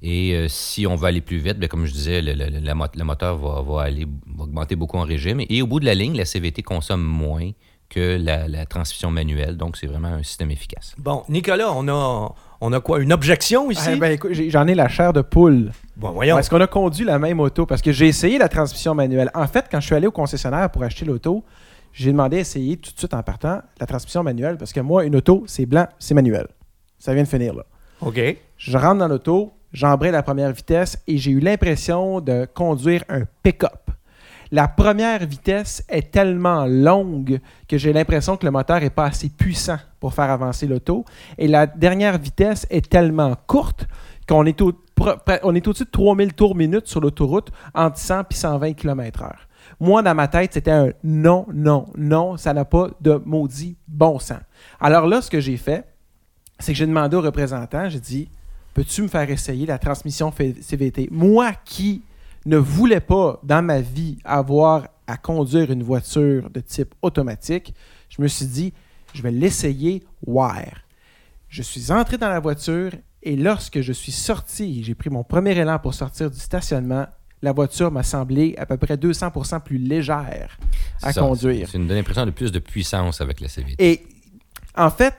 [0.00, 3.62] Et euh, si on veut aller plus vite, ben, comme je disais, le, moteur va,
[3.62, 5.40] va aller, va augmenter beaucoup en régime.
[5.48, 7.50] Et au bout de la ligne, la CVT consomme moins
[7.88, 9.56] que la, la transmission manuelle.
[9.56, 10.94] Donc c'est vraiment un système efficace.
[10.98, 13.00] Bon, Nicolas, on a, On a quoi?
[13.00, 13.90] Une objection ici?
[13.92, 14.18] Ah, ben,
[14.50, 15.70] j'en ai la chair de poule.
[15.96, 16.38] bon, voyons.
[16.38, 17.66] Est-ce qu'on a conduit la même auto?
[17.66, 19.30] Parce que j'ai essayé la transmission manuelle.
[19.34, 21.44] En fait, quand je suis allé au concessionnaire pour acheter l'auto,
[21.92, 24.56] j'ai demandé à essayer tout de suite en partant la transmission manuelle.
[24.58, 26.46] Parce que moi, une auto, c'est blanc, c'est manuel.
[26.98, 27.64] Ça vient de finir là.
[28.00, 28.20] OK.
[28.56, 33.22] Je rentre dans l'auto, j'embraye la première vitesse et j'ai eu l'impression de conduire un
[33.42, 33.90] pick-up.
[34.50, 39.28] La première vitesse est tellement longue que j'ai l'impression que le moteur n'est pas assez
[39.28, 41.04] puissant pour faire avancer l'auto.
[41.36, 43.86] Et la dernière vitesse est tellement courte
[44.26, 44.72] qu'on est, au,
[45.42, 49.32] on est au-dessus de 3000 tours minute sur l'autoroute entre 100 et 120 km/h.
[49.80, 54.18] Moi, dans ma tête, c'était un non, non, non, ça n'a pas de maudit bon
[54.18, 54.40] sens.
[54.80, 55.84] Alors là, ce que j'ai fait,
[56.58, 58.28] c'est que j'ai demandé au représentant, j'ai dit,
[58.74, 61.08] peux-tu me faire essayer la transmission CVT?
[61.10, 62.02] Moi qui
[62.46, 67.74] ne voulais pas dans ma vie avoir à conduire une voiture de type automatique,
[68.08, 68.72] je me suis dit,
[69.14, 70.84] je vais l'essayer wire.
[71.48, 75.56] Je suis entré dans la voiture et lorsque je suis sorti, j'ai pris mon premier
[75.56, 77.06] élan pour sortir du stationnement,
[77.40, 80.58] la voiture m'a semblé à peu près 200% plus légère
[81.02, 81.68] à Ça, conduire.
[81.70, 83.76] C'est une impression de plus de puissance avec la CVT.
[83.78, 84.06] Et
[84.76, 85.14] en fait,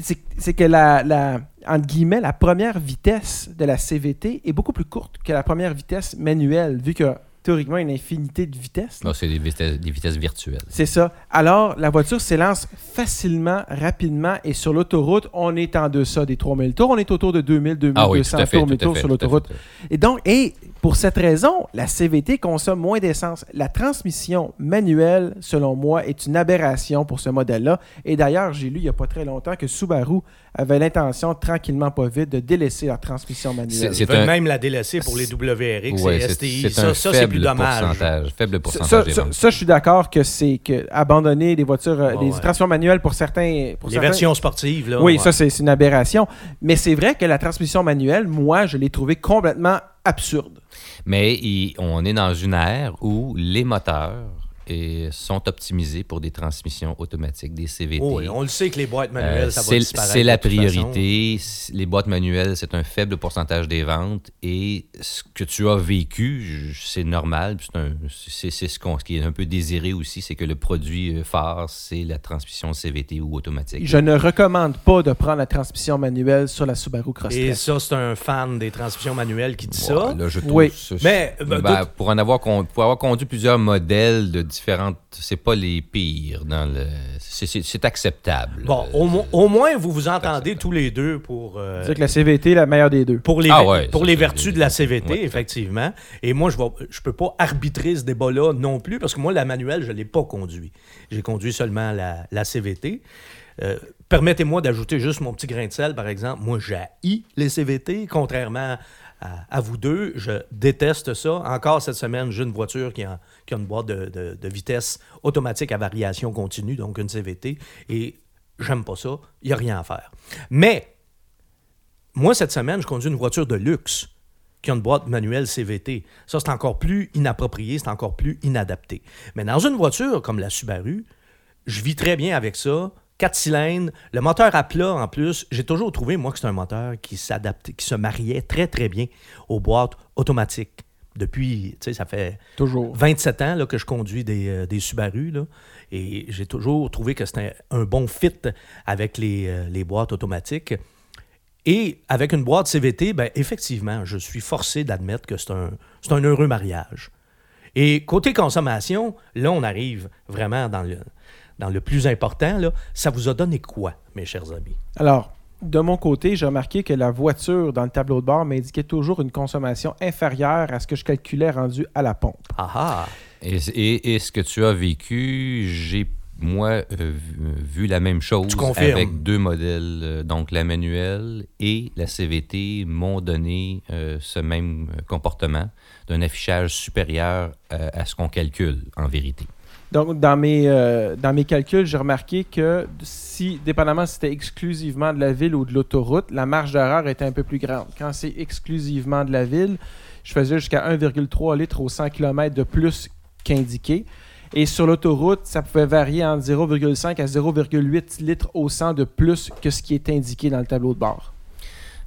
[0.00, 4.84] c'est que la, la, entre guillemets, la première vitesse de la CVT est beaucoup plus
[4.84, 9.02] courte que la première vitesse manuelle, vu que théoriquement une infinité de vitesses.
[9.02, 10.62] Là, c'est des vitesses, des vitesses virtuelles.
[10.68, 11.12] C'est ça.
[11.30, 16.74] Alors, la voiture s'élance facilement, rapidement, et sur l'autoroute, on est en deçà des 3000
[16.74, 16.90] tours.
[16.90, 18.58] On est autour de 2000, 2200 Ah oui, fait.
[18.58, 19.48] tours tours sur l'autoroute.
[19.90, 23.44] Et donc, et pour cette raison, la CVT consomme moins d'essence.
[23.54, 27.78] La transmission manuelle, selon moi, est une aberration pour ce modèle-là.
[28.04, 30.18] Et d'ailleurs, j'ai lu il n'y a pas très longtemps que Subaru
[30.54, 33.70] avait l'intention, tranquillement pas vite, de délaisser la transmission manuelle.
[33.72, 36.62] C'est- Ils c'est veulent un- même la délaisser pour les WRX Ouais, et STI.
[36.62, 37.80] c'est Ça, un ça c'est plus dommage.
[37.80, 38.28] pourcentage.
[38.36, 42.14] Faible Ça, pourcentage des ça- je suis d'accord que c'est que abandonner les voitures, euh,
[42.16, 42.30] ouais.
[42.30, 43.74] transmissions manuelles pour certains.
[43.78, 45.00] Pour Les certains- versions sportives, là.
[45.00, 45.18] Oui, ouais.
[45.18, 46.26] ça, c'est c'est une aberration.
[46.60, 50.58] Mais c'est vrai que la transmission manuelle, moi, je l'ai trouvée complètement absurde.
[51.04, 51.40] Mais
[51.78, 57.54] on est dans une ère où les moteurs eh, sont optimisés pour des transmissions automatiques,
[57.54, 58.00] des CVT.
[58.02, 60.12] Oh, oui, on le sait que les boîtes Euh, manuelles, ça va c'est disparaître.
[60.12, 60.48] c'est la façon.
[60.48, 61.40] priorité.
[61.72, 64.30] Les boîtes manuelles, c'est un faible pourcentage des ventes.
[64.42, 67.56] Et ce que tu as vécu, c'est normal.
[68.08, 71.68] c'est ce, ce qui est un peu désiré aussi, c'est que le produit euh, phare,
[71.68, 73.86] c'est la transmission CVT ou automatique.
[73.86, 77.42] Je ne recommande pas de prendre la transmission manuelle sur la Subaru Crosstrek.
[77.44, 80.14] Et ça, c'est un fan des transmissions manuelles qui dit Ouais, ça.
[80.16, 80.70] là, je trouve Oui.
[80.74, 84.98] ça- Mais, ben, ben, pour en avoir, con- pour avoir conduit plusieurs modèles de différentes,
[85.10, 86.86] c'est pas les pires dans le,
[87.18, 88.64] c'est- acceptable.
[88.64, 92.00] Bon, au, mo- au moins, vous vous entendez tous les deux pour, euh, C'est que
[92.00, 93.18] la CVT est la meilleure des deux.
[93.18, 95.24] pour les, Ah ouais, pour les vertus de la CVT, Ouais.
[95.24, 95.92] effectivement.
[96.22, 99.32] Et moi, je ne je peux pas arbitrer ce débat-là non plus, parce que moi,
[99.32, 100.70] la manuelle, je ne l'ai pas conduit.
[101.10, 103.02] J'ai conduit seulement la, la CVT.
[103.62, 106.42] Euh, Permettez-moi d'ajouter juste mon petit grain de sel, par exemple.
[106.42, 106.76] Moi, j'ai
[107.36, 108.76] les CVT, contrairement
[109.50, 110.12] à, vous deux.
[110.16, 111.34] Je déteste ça.
[111.34, 115.72] Encore cette semaine, j'ai une voiture qui a, une boîte de, de- de vitesse automatique
[115.72, 117.58] à variation continue, donc une CVT,
[117.88, 118.16] et
[118.58, 119.18] j'aime pas ça.
[119.42, 120.10] Il n'y a rien à faire.
[120.50, 120.94] Mais
[122.14, 124.08] moi, cette semaine, je conduis une voiture de luxe
[124.60, 126.04] qui a une boîte manuelle CVT.
[126.26, 129.02] Ça, c'est encore plus inapproprié, c'est encore plus inadapté.
[129.34, 131.04] Mais dans une voiture comme la Subaru,
[131.66, 132.92] je vis très bien avec ça.
[133.22, 135.46] Quatre cylindres, le moteur à plat en plus.
[135.52, 138.88] J'ai toujours trouvé, moi, que c'est un moteur qui s'adaptait, qui se mariait très, très
[138.88, 139.06] bien
[139.48, 140.80] aux boîtes automatiques.
[141.14, 142.96] Depuis, tu sais, ça fait Toujours.
[142.96, 145.30] 27 ans là, que je conduis des, euh, des Subaru.
[145.30, 145.44] Là,
[145.92, 148.32] et j'ai toujours trouvé que c'était un bon fit
[148.86, 150.74] avec les, euh, les boîtes automatiques.
[151.64, 156.10] Et avec une boîte CVT, ben, effectivement, je suis forcé d'admettre que c'est un, c'est
[156.10, 157.12] un heureux mariage.
[157.76, 160.98] Et côté consommation, là, on arrive vraiment dans le,
[161.58, 162.58] dans le plus important.
[162.58, 162.72] Là.
[162.94, 164.76] Ça vous a donné quoi, mes chers amis?
[164.96, 168.82] Alors, de mon côté, j'ai remarqué que la voiture dans le tableau de bord m'indiquait
[168.82, 172.46] toujours une consommation inférieure à ce que je calculais rendu à la pompe.
[172.58, 173.06] Ah ah!
[173.42, 178.48] Et, et- et ce que tu as vécu, j'ai moi euh, vu, la même chose
[178.76, 184.88] avec deux modèles, euh, donc la manuelle et la CVT m'ont donné euh, ce même
[185.06, 185.70] comportement
[186.08, 189.46] d'un affichage supérieur euh, à ce qu'on calcule en vérité.
[189.92, 195.12] Donc, dans mes, euh, dans mes calculs, j'ai remarqué que si, dépendamment si c'était exclusivement
[195.12, 197.88] de la ville ou de l'autoroute, la marge d'erreur était un peu plus grande.
[197.98, 199.76] Quand c'est exclusivement de la ville,
[200.24, 203.10] je faisais jusqu'à 1,3 litres au 100 km de plus
[203.44, 204.06] qu'indiqué.
[204.54, 209.50] Et sur l'autoroute, ça pouvait varier entre 0,5 à 0,8 litres au 100 de plus
[209.60, 211.34] que ce qui est indiqué dans le tableau de bord.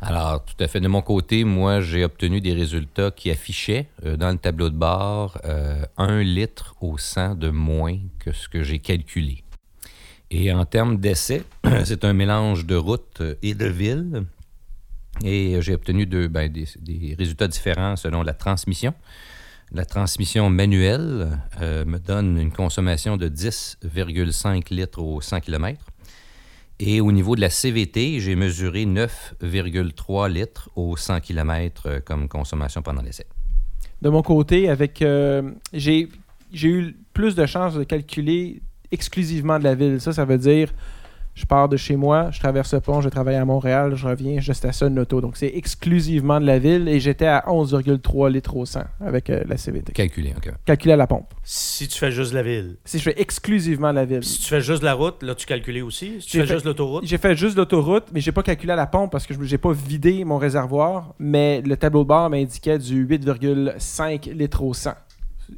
[0.07, 0.79] Alors, tout à fait.
[0.79, 4.75] De mon côté, moi, j'ai obtenu des résultats qui affichaient euh, dans le tableau de
[4.75, 9.43] bord euh, un litre au 100 de moins que ce que j'ai calculé.
[10.29, 11.41] Et en termes d'essai,
[11.85, 14.25] c'est un mélange de route euh, et de ville.
[15.23, 18.93] Et j'ai obtenu ben, des, résultats différents selon la transmission.
[19.71, 25.83] La transmission manuelle euh, me donne une consommation de 10,5 litres au 100 km.
[26.79, 32.81] Et au niveau de la CVT, j'ai mesuré 9,3 litres au 100 km comme consommation
[32.81, 33.25] pendant l'essai.
[34.01, 36.09] De mon côté, avec euh, j'ai
[36.63, 38.61] eu plus de chances de calculer
[38.91, 40.01] exclusivement de la ville.
[40.01, 40.73] Ça, ça veut dire
[41.35, 44.39] je pars de chez moi, je traverse le pont, je travaille à Montréal, je reviens,
[44.39, 45.21] je stationne l'auto.
[45.21, 49.43] Donc, c'est exclusivement de la ville et j'étais à 11,3 litres au 100 avec euh,
[49.47, 49.91] la CVT.
[49.93, 50.51] Calculé, OK.
[50.65, 51.33] Calculé à la pompe.
[51.43, 52.77] Si tu fais juste la ville.
[52.85, 54.23] Si je fais exclusivement de la ville.
[54.23, 56.21] Si tu fais juste la route, là, tu calculais aussi?
[56.21, 57.05] Si tu J'ai fais fait- juste l'autoroute?
[57.05, 59.57] J'ai fait juste l'autoroute, mais j'ai pas calculé à la pompe parce que je j'ai
[59.57, 64.91] pas vidé mon réservoir, mais le tableau de bord m'indiquait du 8,5 litres au 100.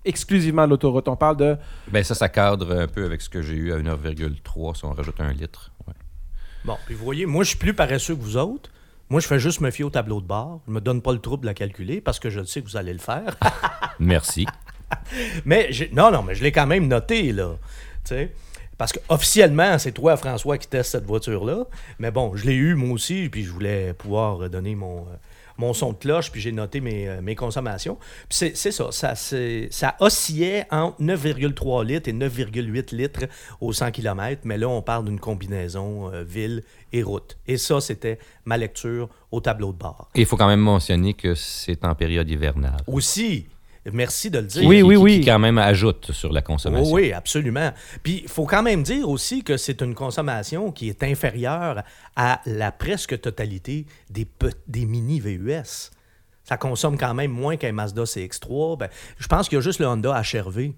[0.05, 1.07] Exclusivement de l'autoroute.
[1.07, 1.57] On parle de
[1.89, 4.91] Ben ça, ça cadre un peu avec ce que j'ai eu à 9,3 si on
[4.93, 5.71] rajoute un litre.
[5.87, 5.93] Ouais.
[6.65, 8.69] Bon, puis vous voyez, moi, je suis plus paresseux que vous autres.
[9.09, 10.61] Moi, je fais juste me fier au tableau de bord.
[10.67, 12.75] Je me donne pas le trouble de la calculer parce que je sais que vous
[12.77, 13.37] allez le faire.
[13.99, 14.45] Merci.
[15.45, 17.51] mais j'ai- non, non, mais je l'ai quand même noté, là.
[18.03, 18.33] Tu sais.
[18.77, 21.63] Parce que officiellement, c'est toi, François, qui teste cette voiture-là.
[21.99, 25.15] Mais bon, je l'ai eu moi aussi, puis je voulais pouvoir donner mon, euh,
[25.57, 27.97] mon son de cloche, puis j'ai noté mes, euh, mes consommations.
[28.29, 33.25] Puis c'est ça, ça, ça oscillait entre 9,3 litres et 9,8 litres
[33.61, 37.37] au 100 km, mais là, on parle d'une combinaison euh, ville et route.
[37.47, 40.09] Et ça, c'était ma lecture au tableau de bord.
[40.15, 42.77] Et il faut quand même mentionner que c'est en période hivernale.
[42.87, 43.47] Aussi,
[43.93, 44.67] merci de le dire.
[44.67, 45.19] Oui, Qui- oui, qui- oui.
[45.21, 46.93] Qui quand même ajoute sur la consommation.
[46.93, 47.71] Oui, oui, absolument.
[48.03, 51.83] Puis il faut quand même dire aussi que c'est une consommation qui est inférieure
[52.15, 54.27] à la presque totalité des,
[54.67, 55.91] des mini VUS.
[56.43, 58.77] Ça consomme quand même moins qu'un Mazda CX3.
[58.77, 60.71] Ben, je pense qu'il y a juste le Honda HRV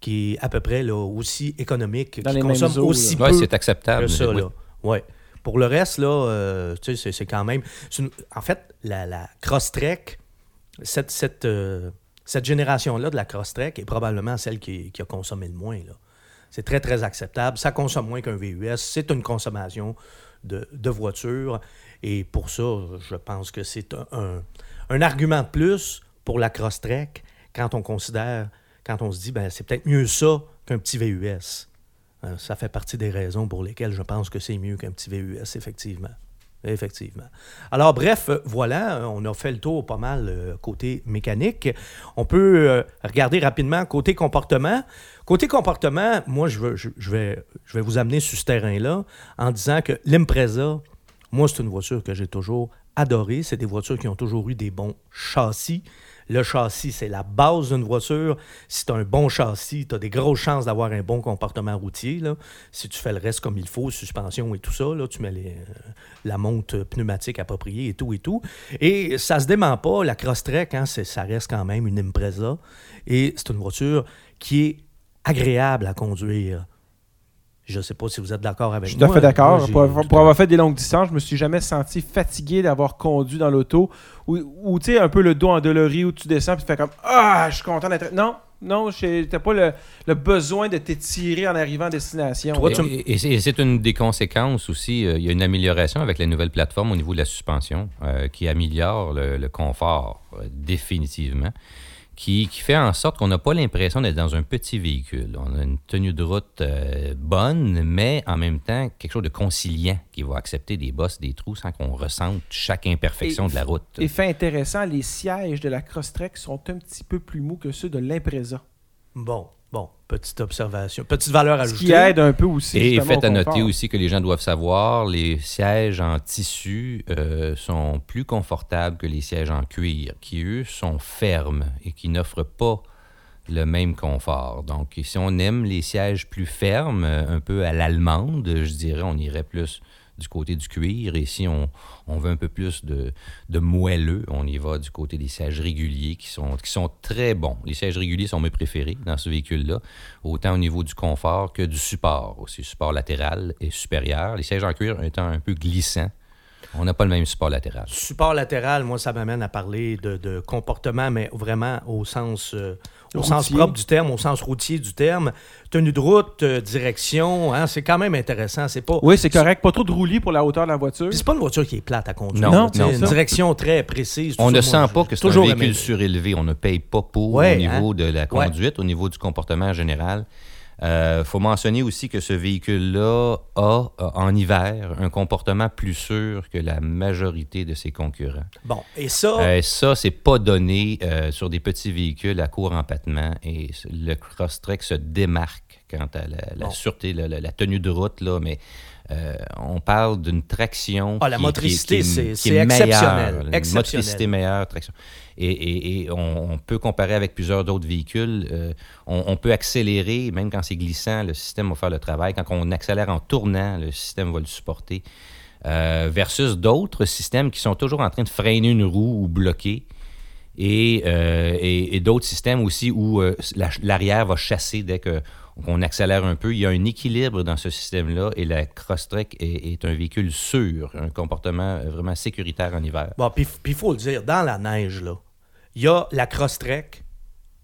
[0.00, 3.54] qui est à peu près là, aussi économique, Dans qui consomme eaux, aussi peu c'est
[3.54, 4.02] acceptable.
[4.06, 4.28] que ça.
[4.28, 4.36] oui.
[4.42, 4.48] Là.
[4.82, 5.02] Ouais.
[5.42, 7.62] Pour le reste, là, euh, tu sais, c'est- quand même.
[7.98, 10.18] une- En fait, la, la Crosstrek,
[10.82, 11.90] cette, cette, euh,
[12.24, 15.78] cette génération-là de la Crosstrek est probablement celle qui, a consommé le moins.
[16.50, 17.58] C'est très, très acceptable.
[17.58, 18.76] Ça consomme moins qu'un VUS.
[18.76, 19.94] C'est une consommation
[20.44, 21.60] de, de voiture.
[22.02, 22.62] Et pour ça,
[23.08, 23.94] je pense que c'est
[24.90, 28.50] un argument de plus pour la Crosstrek quand on considère,
[28.84, 31.68] quand on se dit, ben, c'est peut-être mieux ça qu'un petit VUS.
[32.24, 35.10] Euh, Ça fait partie des raisons pour lesquelles je pense que c'est mieux qu'un petit
[35.10, 36.10] VUS, effectivement.
[36.64, 37.24] Effectivement.
[37.70, 41.68] Alors, bref, euh, voilà, on a fait le tour pas mal euh, côté mécanique.
[42.16, 44.82] On peut euh, regarder rapidement côté comportement.
[45.26, 49.04] Côté comportement, moi, je, veux, vais, je vais vous amener sur ce terrain-là
[49.36, 50.80] en disant que l'Impreza,
[51.32, 53.42] moi, c'est une voiture que j'ai toujours adorée.
[53.42, 55.82] C'est des voitures qui ont toujours eu des bons châssis.
[56.28, 58.36] Le châssis, c'est la base d'une voiture.
[58.68, 61.76] Si tu as un bon châssis, tu as des grosses chances d'avoir un bon comportement
[61.76, 62.22] routier.
[62.72, 65.64] Si tu fais le reste comme il faut, suspension et tout ça, tu mets euh,
[66.24, 68.40] la monte pneumatique appropriée et tout et tout.
[68.80, 70.04] Et ça se dément pas.
[70.04, 72.58] La Crosstrek, hein, ça reste quand même une Impreza.
[73.06, 74.04] Et c'est une voiture
[74.38, 74.76] qui est
[75.24, 76.66] agréable à conduire.
[77.66, 79.14] Je ne sais pas si vous êtes d'accord avec Je suis tout à moi.
[79.16, 79.58] fait d'accord.
[79.58, 82.60] Moi, Pour, avoir- pour avoir fait des longues distances, je me suis jamais senti fatigué
[82.62, 83.88] d'avoir conduit dans l'auto.
[84.26, 86.76] Ou, ou, tu sais, un peu le dos endolori où tu descends et tu fais
[86.76, 88.12] comme Ah, je suis content d'être.
[88.12, 89.72] Non, non, tu n'as pas le,
[90.06, 92.54] le besoin de t'étirer en arrivant à destination.
[92.54, 95.06] Toi, Et, tu me- et- et c'est- une des conséquences aussi.
[95.06, 97.88] euh, il y a une amélioration avec la nouvelle plateforme au niveau de la suspension
[98.02, 101.50] euh, qui améliore le, le confort euh, définitivement,
[102.16, 105.36] qui, qui fait en sorte qu'on n'a pas l'impression d'être dans un petit véhicule.
[105.38, 109.28] On a une tenue de route euh, bonne, mais en même temps quelque chose de
[109.28, 113.54] conciliant qui va accepter des bosses, des trous sans qu'on ressente chaque imperfection Et- de
[113.54, 113.82] la route.
[113.98, 117.72] Et fait intéressant, les sièges de la Crosstrek sont un petit peu plus mous que
[117.72, 118.62] ceux de l'Impreza.
[119.14, 119.48] Bon, bon,
[120.08, 121.04] petite observation.
[121.04, 121.84] Petite valeur Ce ajoutée.
[121.86, 122.78] qui aide un peu aussi.
[122.78, 126.18] Et justement, fait au à noter aussi que les gens doivent savoir, les sièges en
[126.18, 131.92] tissu euh, sont plus confortables que les sièges en cuir, qui eux sont fermes et
[131.92, 132.82] qui n'offrent pas
[133.48, 134.62] le même confort.
[134.62, 139.02] Donc, si on aime les sièges plus fermes, euh, un peu à l'allemande, je dirais,
[139.02, 139.82] on irait plus
[140.18, 141.16] du côté du cuir.
[141.16, 141.68] Et si on,
[142.06, 143.12] veut un peu plus de,
[143.48, 147.34] de moelleux, on y va du côté des sièges réguliers qui sont, qui sont très
[147.34, 147.56] bons.
[147.64, 149.80] Les sièges réguliers sont mes préférés dans ce véhicule-là,
[150.22, 152.62] autant au niveau du confort que du support aussi.
[152.64, 154.36] Support latéral et supérieur.
[154.36, 156.10] Les sièges en cuir étant un peu glissants,
[156.78, 157.84] on n'a pas le même support latéral.
[157.88, 162.78] Support latéral, moi, ça m'amène à parler de, de comportement, mais vraiment au sens, euh,
[163.14, 163.28] au Routier.
[163.34, 165.32] sens propre du terme, au sens routier du terme.
[165.70, 168.66] Tenue de route, euh, direction, hein, c'est quand même intéressant.
[168.68, 169.62] C'est pas, Oui, c'est correct.
[169.62, 171.08] Pas trop de roulis pour la hauteur de la voiture.
[171.12, 172.50] C'est pas une voiture qui est plate à conduire.
[172.50, 173.06] Non, non, une ça.
[173.06, 174.34] direction très précise.
[174.38, 175.72] On ça, ne moi, sent pas que c'est un toujours véhicule aimé.
[175.74, 176.34] surélevé.
[176.34, 177.94] On ne paye pas pour Ouais, au niveau hein?
[177.94, 180.24] de la conduite, au niveau du comportement général.
[180.80, 183.60] Il euh, faut mentionner aussi que ce véhicule-là a,
[184.00, 188.46] euh, en hiver, un comportement plus sûr que la majorité de ses concurrents.
[188.64, 189.40] Bon, et ça...
[189.40, 190.98] Euh, ça, c'est pas donné
[191.30, 193.32] sur des petits véhicules à court empattement.
[193.42, 198.58] Et le Crosstrek se démarque quant à la, sûreté, la, tenue de route, là, mais
[199.58, 201.18] on parle d'une traction.
[201.20, 203.50] Ah, la motricité, c'est exceptionnel.
[203.52, 204.92] Une motricité meilleure, traction
[205.36, 208.48] et, on, peut comparer avec plusieurs d'autres véhicules.
[208.52, 208.72] Euh,
[209.06, 212.34] on, peut accélérer, même quand c'est glissant, le système va faire le travail.
[212.34, 215.02] Quand on accélère en tournant, le système va le supporter.
[215.66, 219.86] Euh, versus d'autres systèmes qui sont toujours en train de freiner une roue ou bloquer.
[220.56, 223.22] Et, euh, d'autres systèmes aussi où
[223.82, 225.00] l'arrière va chasser dès
[225.56, 226.54] que on accélère un peu.
[226.54, 230.32] Il y a un équilibre dans ce système-là et la Crosstrek est, est, un véhicule
[230.32, 233.12] sûr, un comportement vraiment sécuritaire en hiver.
[233.18, 235.14] Bon, puis il faut le dire, dans la neige, là,
[235.74, 237.04] il y a la Crosstrek,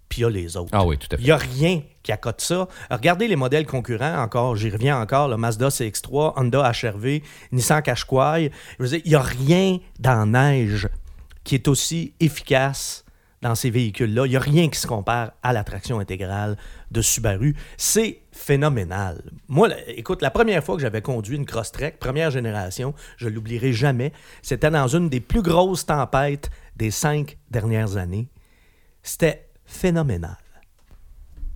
[0.09, 0.71] puis il y a les autres.
[0.73, 1.23] Ah oui, tout à fait.
[1.23, 2.69] Il n'y a rien qui accote ça.
[2.91, 7.21] Regardez les modèles concurrents encore, j'y reviens encore, le Mazda CX-3, Honda HRV,
[7.53, 8.51] Nissan Qashqai.
[8.79, 10.89] Je veux dire, il n'y a rien dans la neige
[11.45, 13.05] qui est aussi efficace
[13.43, 14.27] dans ces véhicules-là.
[14.27, 16.57] Il n'y a rien qui se compare à la traction intégrale
[16.91, 17.57] de Subaru.
[17.77, 19.23] C'est phénoménal.
[19.49, 24.13] Moi, écoute, la première fois que j'avais conduit une Crosstrek, première génération, je l'oublierai jamais,
[24.43, 28.29] c'était dans une des plus grosses tempêtes des cinq dernières années.
[29.03, 30.37] C'était phénoménal.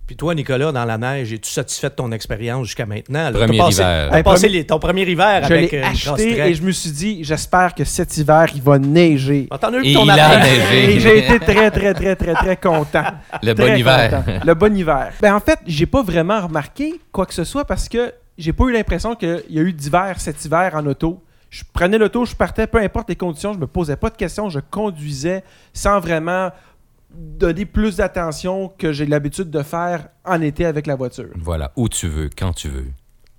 [0.07, 3.31] Puis toi, Nicolas, dans la neige, es-tu satisfait de ton expérience jusqu'à maintenant?
[3.31, 4.09] Premier hiver.
[4.13, 7.23] As passé ton premier hiver je avec l'ai euh, acheté et je me suis dit,
[7.23, 9.47] j'espère que cet hiver, il va neiger.
[9.49, 10.93] Ah, eu ton il a neigé.
[10.93, 13.03] Et j'ai été très, très, très, très, très content.
[13.41, 14.23] Le bon hiver.
[14.45, 15.11] Le bon hiver.
[15.21, 18.65] Ben, en fait, j'ai pas vraiment remarqué quoi que ce soit parce que j'ai pas
[18.65, 21.23] eu l'impression qu'il y a eu d'hiver cet hiver en auto.
[21.49, 24.49] Je prenais l'auto, je partais, peu importe les conditions, je me posais pas de questions,
[24.49, 26.51] je conduisais sans vraiment
[27.17, 31.29] donner plus d'attention que j'ai l'habitude de faire en été avec la voiture.
[31.35, 32.87] Voilà, où tu veux, quand tu veux.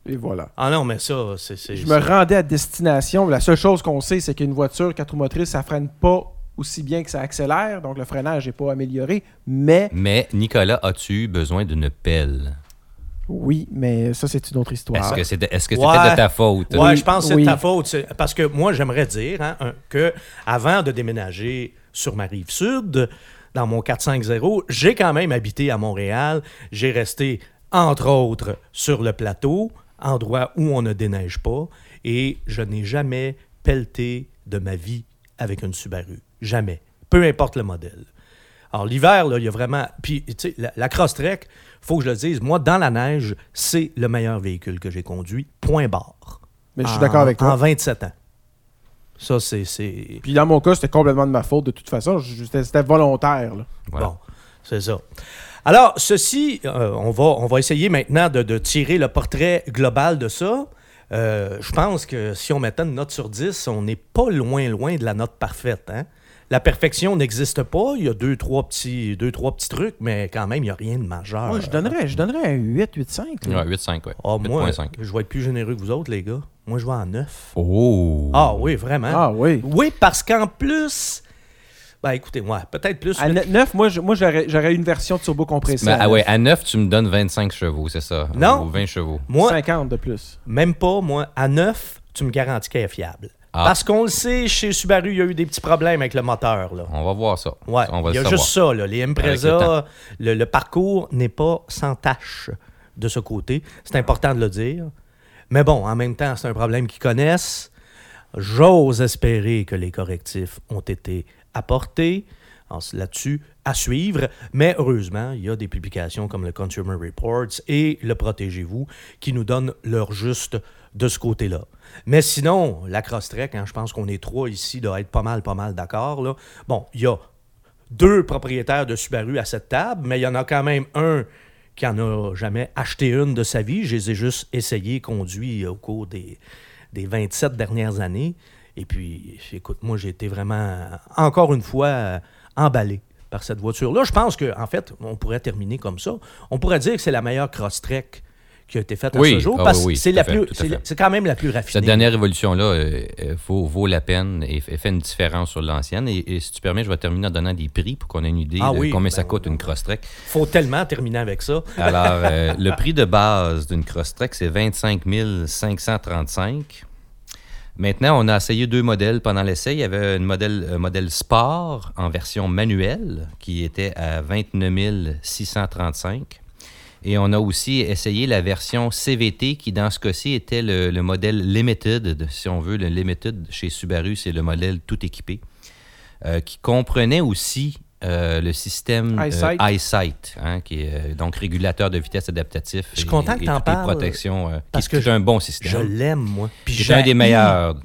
[0.09, 0.51] Et voilà.
[0.57, 1.77] Ah non, mais ça, c'est.
[1.77, 3.27] Je me rendais à destination.
[3.29, 6.83] La seule chose qu'on sait, c'est qu'une voiture 4 roues motrices, ça freine pas aussi
[6.83, 9.91] bien que ça accélère, donc le freinage n'est pas amélioré, mais...
[9.93, 12.57] Mais, Nicolas, as-tu besoin d'une pelle?
[13.29, 15.03] Oui, mais ça, c'est une autre histoire.
[15.03, 16.69] Est-ce que c'est de, de, ta faute?
[16.79, 17.97] Oui, je pense que c'est de ta faute.
[18.17, 19.57] Parce que moi, j'aimerais dire hein,
[19.89, 20.15] que
[20.47, 23.09] avant de déménager sur ma rive sud,
[23.57, 24.65] dans mon 450.
[24.69, 26.43] J'ai quand même habité à Montréal.
[26.73, 27.41] J'ai resté,
[27.73, 31.69] entre autres, sur le plateau, endroit où on ne déneige pas,
[32.05, 35.05] et je n'ai jamais pelleté de ma vie
[35.39, 36.21] avec une Subaru.
[36.41, 36.83] Jamais.
[37.09, 38.05] Peu importe le modèle.
[38.73, 39.87] Alors, l'hiver, il y a vraiment.
[40.03, 41.49] Puis, tu sais, la, la Crosstrek,
[41.81, 45.03] faut que je le dise, moi, dans la neige, c'est le meilleur véhicule que j'ai
[45.03, 45.47] conduit.
[45.61, 46.43] Point barre.
[46.77, 47.53] Mais je suis d'accord avec toi.
[47.53, 48.13] En 27 ans.
[49.19, 49.65] Ça, c'est.
[50.23, 52.19] Puis dans mon cas, c'était complètement de ma faute de toute façon.
[52.21, 53.53] C'était volontaire.
[53.91, 54.17] Bon,
[54.63, 54.99] c'est ça.
[55.65, 60.29] Alors, ceci, euh, on, va, on va essayer maintenant de, tirer le portrait global de
[60.29, 60.67] ça.
[61.13, 64.69] Euh, je pense que si on mettait une note sur 10, on n'est pas loin,
[64.69, 65.91] loin de la note parfaite.
[65.93, 66.05] Hein?
[66.49, 67.95] La perfection n'existe pas.
[67.97, 70.71] Il y a deux trois, petits, deux, trois petits trucs, mais quand même, il n'y
[70.71, 71.49] a rien de majeur.
[71.49, 74.15] Moi, je donnerais, je donnerais un 8, 8, Ouais, 8, 5, ouais.
[74.23, 76.41] Ah, moi, je vais être plus généreux que vous autres, les gars.
[76.67, 77.53] Moi, je vais en 9.
[77.57, 78.31] Oh!
[78.33, 79.11] Ah oui, vraiment.
[79.13, 79.61] Ah oui.
[79.65, 81.23] Oui, parce qu'en plus...
[82.03, 83.19] Ben écoutez, moi, peut-être plus.
[83.19, 85.89] À 9, moi, moi j'aurais une version de turbo compressé.
[85.89, 88.29] ah ouais, à 9, tu me donnes 25 chevaux, c'est ça?
[88.35, 88.65] Non.
[88.65, 89.19] Ou 20 chevaux.
[89.27, 90.39] Moi, 50 de plus.
[90.47, 91.29] Même pas, moi.
[91.35, 93.31] À 9, tu me garantis qu'elle est fiable.
[93.59, 93.65] Ah.
[93.65, 96.21] Parce qu'on le sait, chez Subaru, il y a eu des petits problèmes avec le
[96.21, 96.75] moteur.
[96.75, 96.85] Là.
[96.93, 97.55] On va voir ça.
[97.67, 98.75] Ouais, On va il y a juste ça.
[98.75, 98.87] Là.
[98.87, 99.87] Les Impreza,
[100.19, 102.51] le, parcours n'est pas sans tâche
[102.99, 103.63] de ce côté.
[103.83, 104.85] C'est important de le dire.
[105.49, 107.73] Mais bon, en même temps, c'est un problème qu'ils connaissent.
[108.37, 112.27] J'ose espérer que les correctifs ont été apportés.
[112.93, 114.29] Là-dessus, à suivre.
[114.53, 118.87] Mais heureusement, il y a des publications comme le Consumer Reports et le Protégez-vous
[119.21, 120.59] qui nous donnent leur juste
[120.97, 121.67] de ce côté-là.
[122.07, 125.43] Mais sinon, la Crosstrek, hein, je pense qu'on est trois ici, doit être pas mal,
[125.43, 126.37] pas mal d'accord.
[126.67, 127.17] Bon, il y a
[127.91, 131.25] deux propriétaires de Subaru à cette table, mais il y en a quand même un
[131.77, 133.85] qui en a jamais acheté une de sa vie.
[133.85, 136.39] Je les ai juste essayé, conduit au cours des,
[136.95, 138.35] des 27 dernières années.
[138.79, 142.21] Et puis, écoute, moi, j'ai été vraiment, encore une fois,
[142.57, 144.05] emballé par cette voiture-là.
[144.05, 146.17] Je pense qu'en en fait, on pourrait terminer comme ça.
[146.51, 148.23] On pourrait dire que c'est la meilleure Crosstrek
[148.69, 150.47] qui a été faite à ce jour, ah parce que c'est, la plus,
[150.83, 151.73] c'est, quand même la plus raffinée.
[151.73, 156.09] Cette dernière évolution-là euh, euh, vaut, la peine et, fait une différence sur l'ancienne.
[156.09, 158.39] Et, si tu permets, je vais terminer en donnant des prix pour qu'on ait une
[158.39, 160.01] idée ah de combien ça ben coûte une Crosstrek.
[160.03, 161.63] faut tellement terminer avec ça.
[161.77, 165.03] Alors, euh, le prix de base d'une Crosstrek, c'est 25
[165.47, 166.85] 535.
[167.79, 169.75] Maintenant, on a essayé deux modèles pendant l'essai.
[169.75, 175.17] Il y avait un modèle, un modèle sport en version manuelle qui était à 29
[175.23, 176.41] 635
[177.09, 181.03] Et on a aussi essayé la version CVT qui, dans ce cas-ci, était le, le
[181.03, 182.27] modèle Limited.
[182.29, 185.41] Si on veut, le Limited chez Subaru, c'est le modèle tout équipé,
[186.25, 190.37] euh, qui comprenait aussi euh, le système euh, EyeSight.
[190.43, 192.87] Hein, qui est euh, donc régulateur de vitesse adaptatif.
[192.93, 195.45] Je suis et- que t'en parles, protections, euh, parce qui est que un bon Je
[195.47, 195.83] système.
[195.97, 196.51] l'aime, moi.
[196.65, 197.77] Puis C'est un des meilleurs.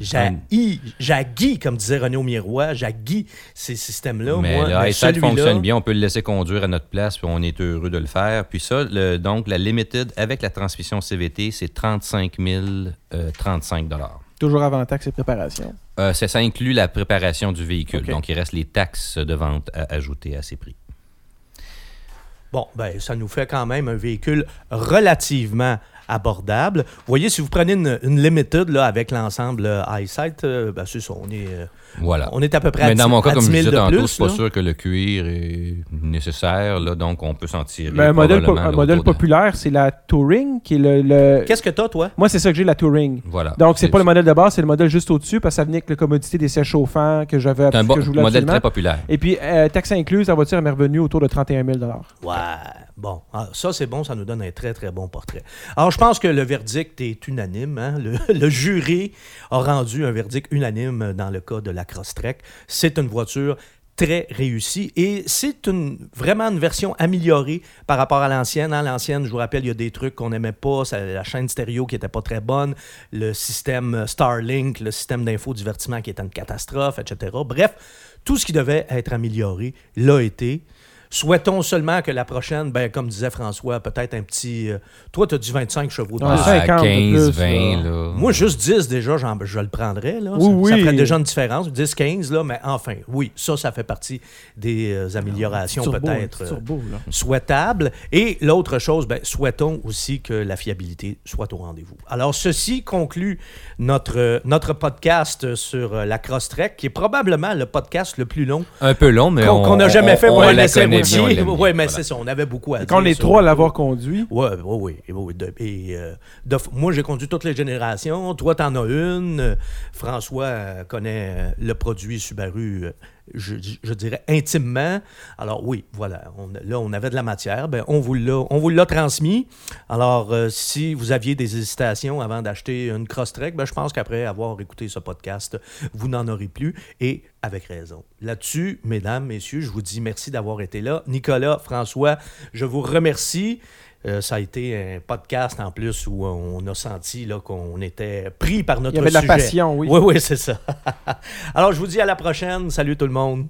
[0.99, 4.37] J'haïs, comme disait Renaud Miroir, j'haïs ces systèmes-là.
[4.41, 7.17] Mais moi, le EyeSight celui-là- fonctionne bien, on peut le laisser conduire à notre place,
[7.17, 8.45] puis on est heureux de le faire.
[8.45, 12.37] Puis ça, le- donc la Limited avec la transmission CVT, c'est 35
[13.37, 13.87] 035
[14.41, 15.75] Toujours avant taxe et préparation.
[15.99, 18.07] Euh, ça, ça inclut la préparation du véhicule.
[18.07, 20.75] Donc, il reste les taxes de vente à ajouter à ces prix.
[22.51, 25.77] Bon, ben, ça nous fait quand même un véhicule relativement
[26.07, 26.85] abordable.
[26.87, 29.67] Vous voyez, si vous prenez une, une Limited là, avec l'ensemble
[29.99, 31.65] EyeSight, euh, ben, c'est ça, on est, euh,
[32.01, 32.29] Voilà.
[32.31, 33.51] on est à peu près à Mais dans 10 mon cas, à comme 10 je
[33.51, 34.33] 000 disais tantôt, plus, c'est pas là.
[34.33, 37.91] sûr que le cuir est nécessaire, là, donc on peut s'en tirer.
[37.91, 41.01] Ben, un modèle, po- un populaire, c'est la Touring, qui est le.
[41.01, 42.09] le- Qu'est-ce que t'as, toi?
[42.17, 43.21] Moi, c'est ça que j'ai, la Touring.
[43.25, 43.53] Voilà.
[43.57, 45.63] Donc, c'est pas le modèle de base, c'est le modèle juste au-dessus, parce que ça
[45.63, 48.21] venait avec la commodité des sièges chauffants que j'avais C'est un que bon- je voulais
[48.21, 48.51] modèle absolument.
[48.53, 48.99] très populaire.
[49.09, 51.77] Et puis, euh, taxe incluse, la voiture m'est revenue autour de 31 000
[52.23, 52.33] Ouais,
[53.01, 55.43] bon, Ah, ça c'est bon, ça nous donne un très très bon portrait.
[55.75, 57.77] Alors je pense que le verdict est unanime.
[57.77, 57.97] hein.
[58.29, 59.11] Le, jury
[59.49, 62.39] a rendu un verdict unanime dans le cas de la Crosstrek.
[62.67, 63.57] C'est une voiture
[63.97, 65.67] très réussie et c'est
[66.15, 68.71] vraiment une version améliorée par rapport à l'ancienne.
[68.73, 68.81] hein.
[68.83, 71.85] L'ancienne, je vous rappelle, il y a des trucs qu'on n'aimait pas, la chaîne stéréo
[71.85, 72.73] qui était pas très bonne,
[73.11, 77.31] le système Starlink, le système d'infodivertissement qui était une catastrophe, etc.
[77.45, 77.75] Bref,
[78.23, 80.61] tout ce qui devait être amélioré l'a été.
[81.13, 84.71] Souhaitons seulement que la prochaine, ben, comme disait François, peut-être un petit.
[84.71, 84.77] euh,
[85.11, 86.37] toi, tu as dit 25 chevaux de Ouais, plus.
[86.37, 87.83] ça- 50 de 15, plus, 20, là.
[87.83, 88.11] là.
[88.15, 90.21] Moi, juste 10 déjà, j'en- je le prendrais.
[90.21, 90.31] Là.
[90.37, 90.81] Oui, ça, ça oui.
[90.85, 91.69] ferait déjà une différence.
[91.71, 94.21] 10, 15, là, mais enfin, oui, ça, ça fait partie
[94.55, 96.75] des euh, améliorations Turbo, un peut-être euh,
[97.09, 97.91] souhaitables.
[98.13, 101.97] Et l'autre chose, ben, souhaitons aussi que la fiabilité soit au rendez-vous.
[102.07, 103.37] Alors, ceci conclut
[103.79, 108.45] notre, euh, notre podcast sur euh, la Crosstrek, qui est probablement le podcast le plus
[108.45, 110.67] long Un peu long, mais qu'on on n'a jamais on- fait on pour un la
[111.03, 111.87] Oui, mais voilà.
[111.89, 112.87] c'est ça, on avait beaucoup à dire.
[112.87, 115.35] Quand on est trois à l'avoir conduit, oui, oui, oui.
[115.59, 116.13] et, euh,
[116.45, 118.33] de- moi, j'ai conduit toutes les générations.
[118.35, 119.57] Toi, t'en as une.
[119.93, 122.91] François connaît le produit Subaru, euh,
[123.33, 125.01] je, dirais, intimement.
[125.37, 126.31] Alors oui, voilà.
[126.37, 127.67] On- là, on avait de la matière.
[127.87, 129.47] On vous l'a on vous l'a transmis.
[129.89, 134.25] Alors, euh, si vous aviez des hésitations avant d'acheter une Crosstrek, ben, je pense qu'après
[134.25, 135.57] avoir écouté ce podcast,
[135.93, 136.75] vous n'en aurez plus.
[136.99, 138.03] Et avec raison.
[138.21, 141.03] Là-dessus, mesdames, messieurs, je vous dis merci d'avoir été là.
[141.07, 142.17] Nicolas, François,
[142.53, 143.59] je vous remercie.
[144.07, 148.63] Euh, ça a été un podcast en plus où on a senti qu'on était pris
[148.63, 149.27] par notre il y avait de la sujet.
[149.27, 149.87] passion, oui.
[149.91, 150.59] Oui, oui, c'est ça.
[151.55, 152.71] Alors, je vous dis à la prochaine.
[152.71, 153.47] Salut tout le monde.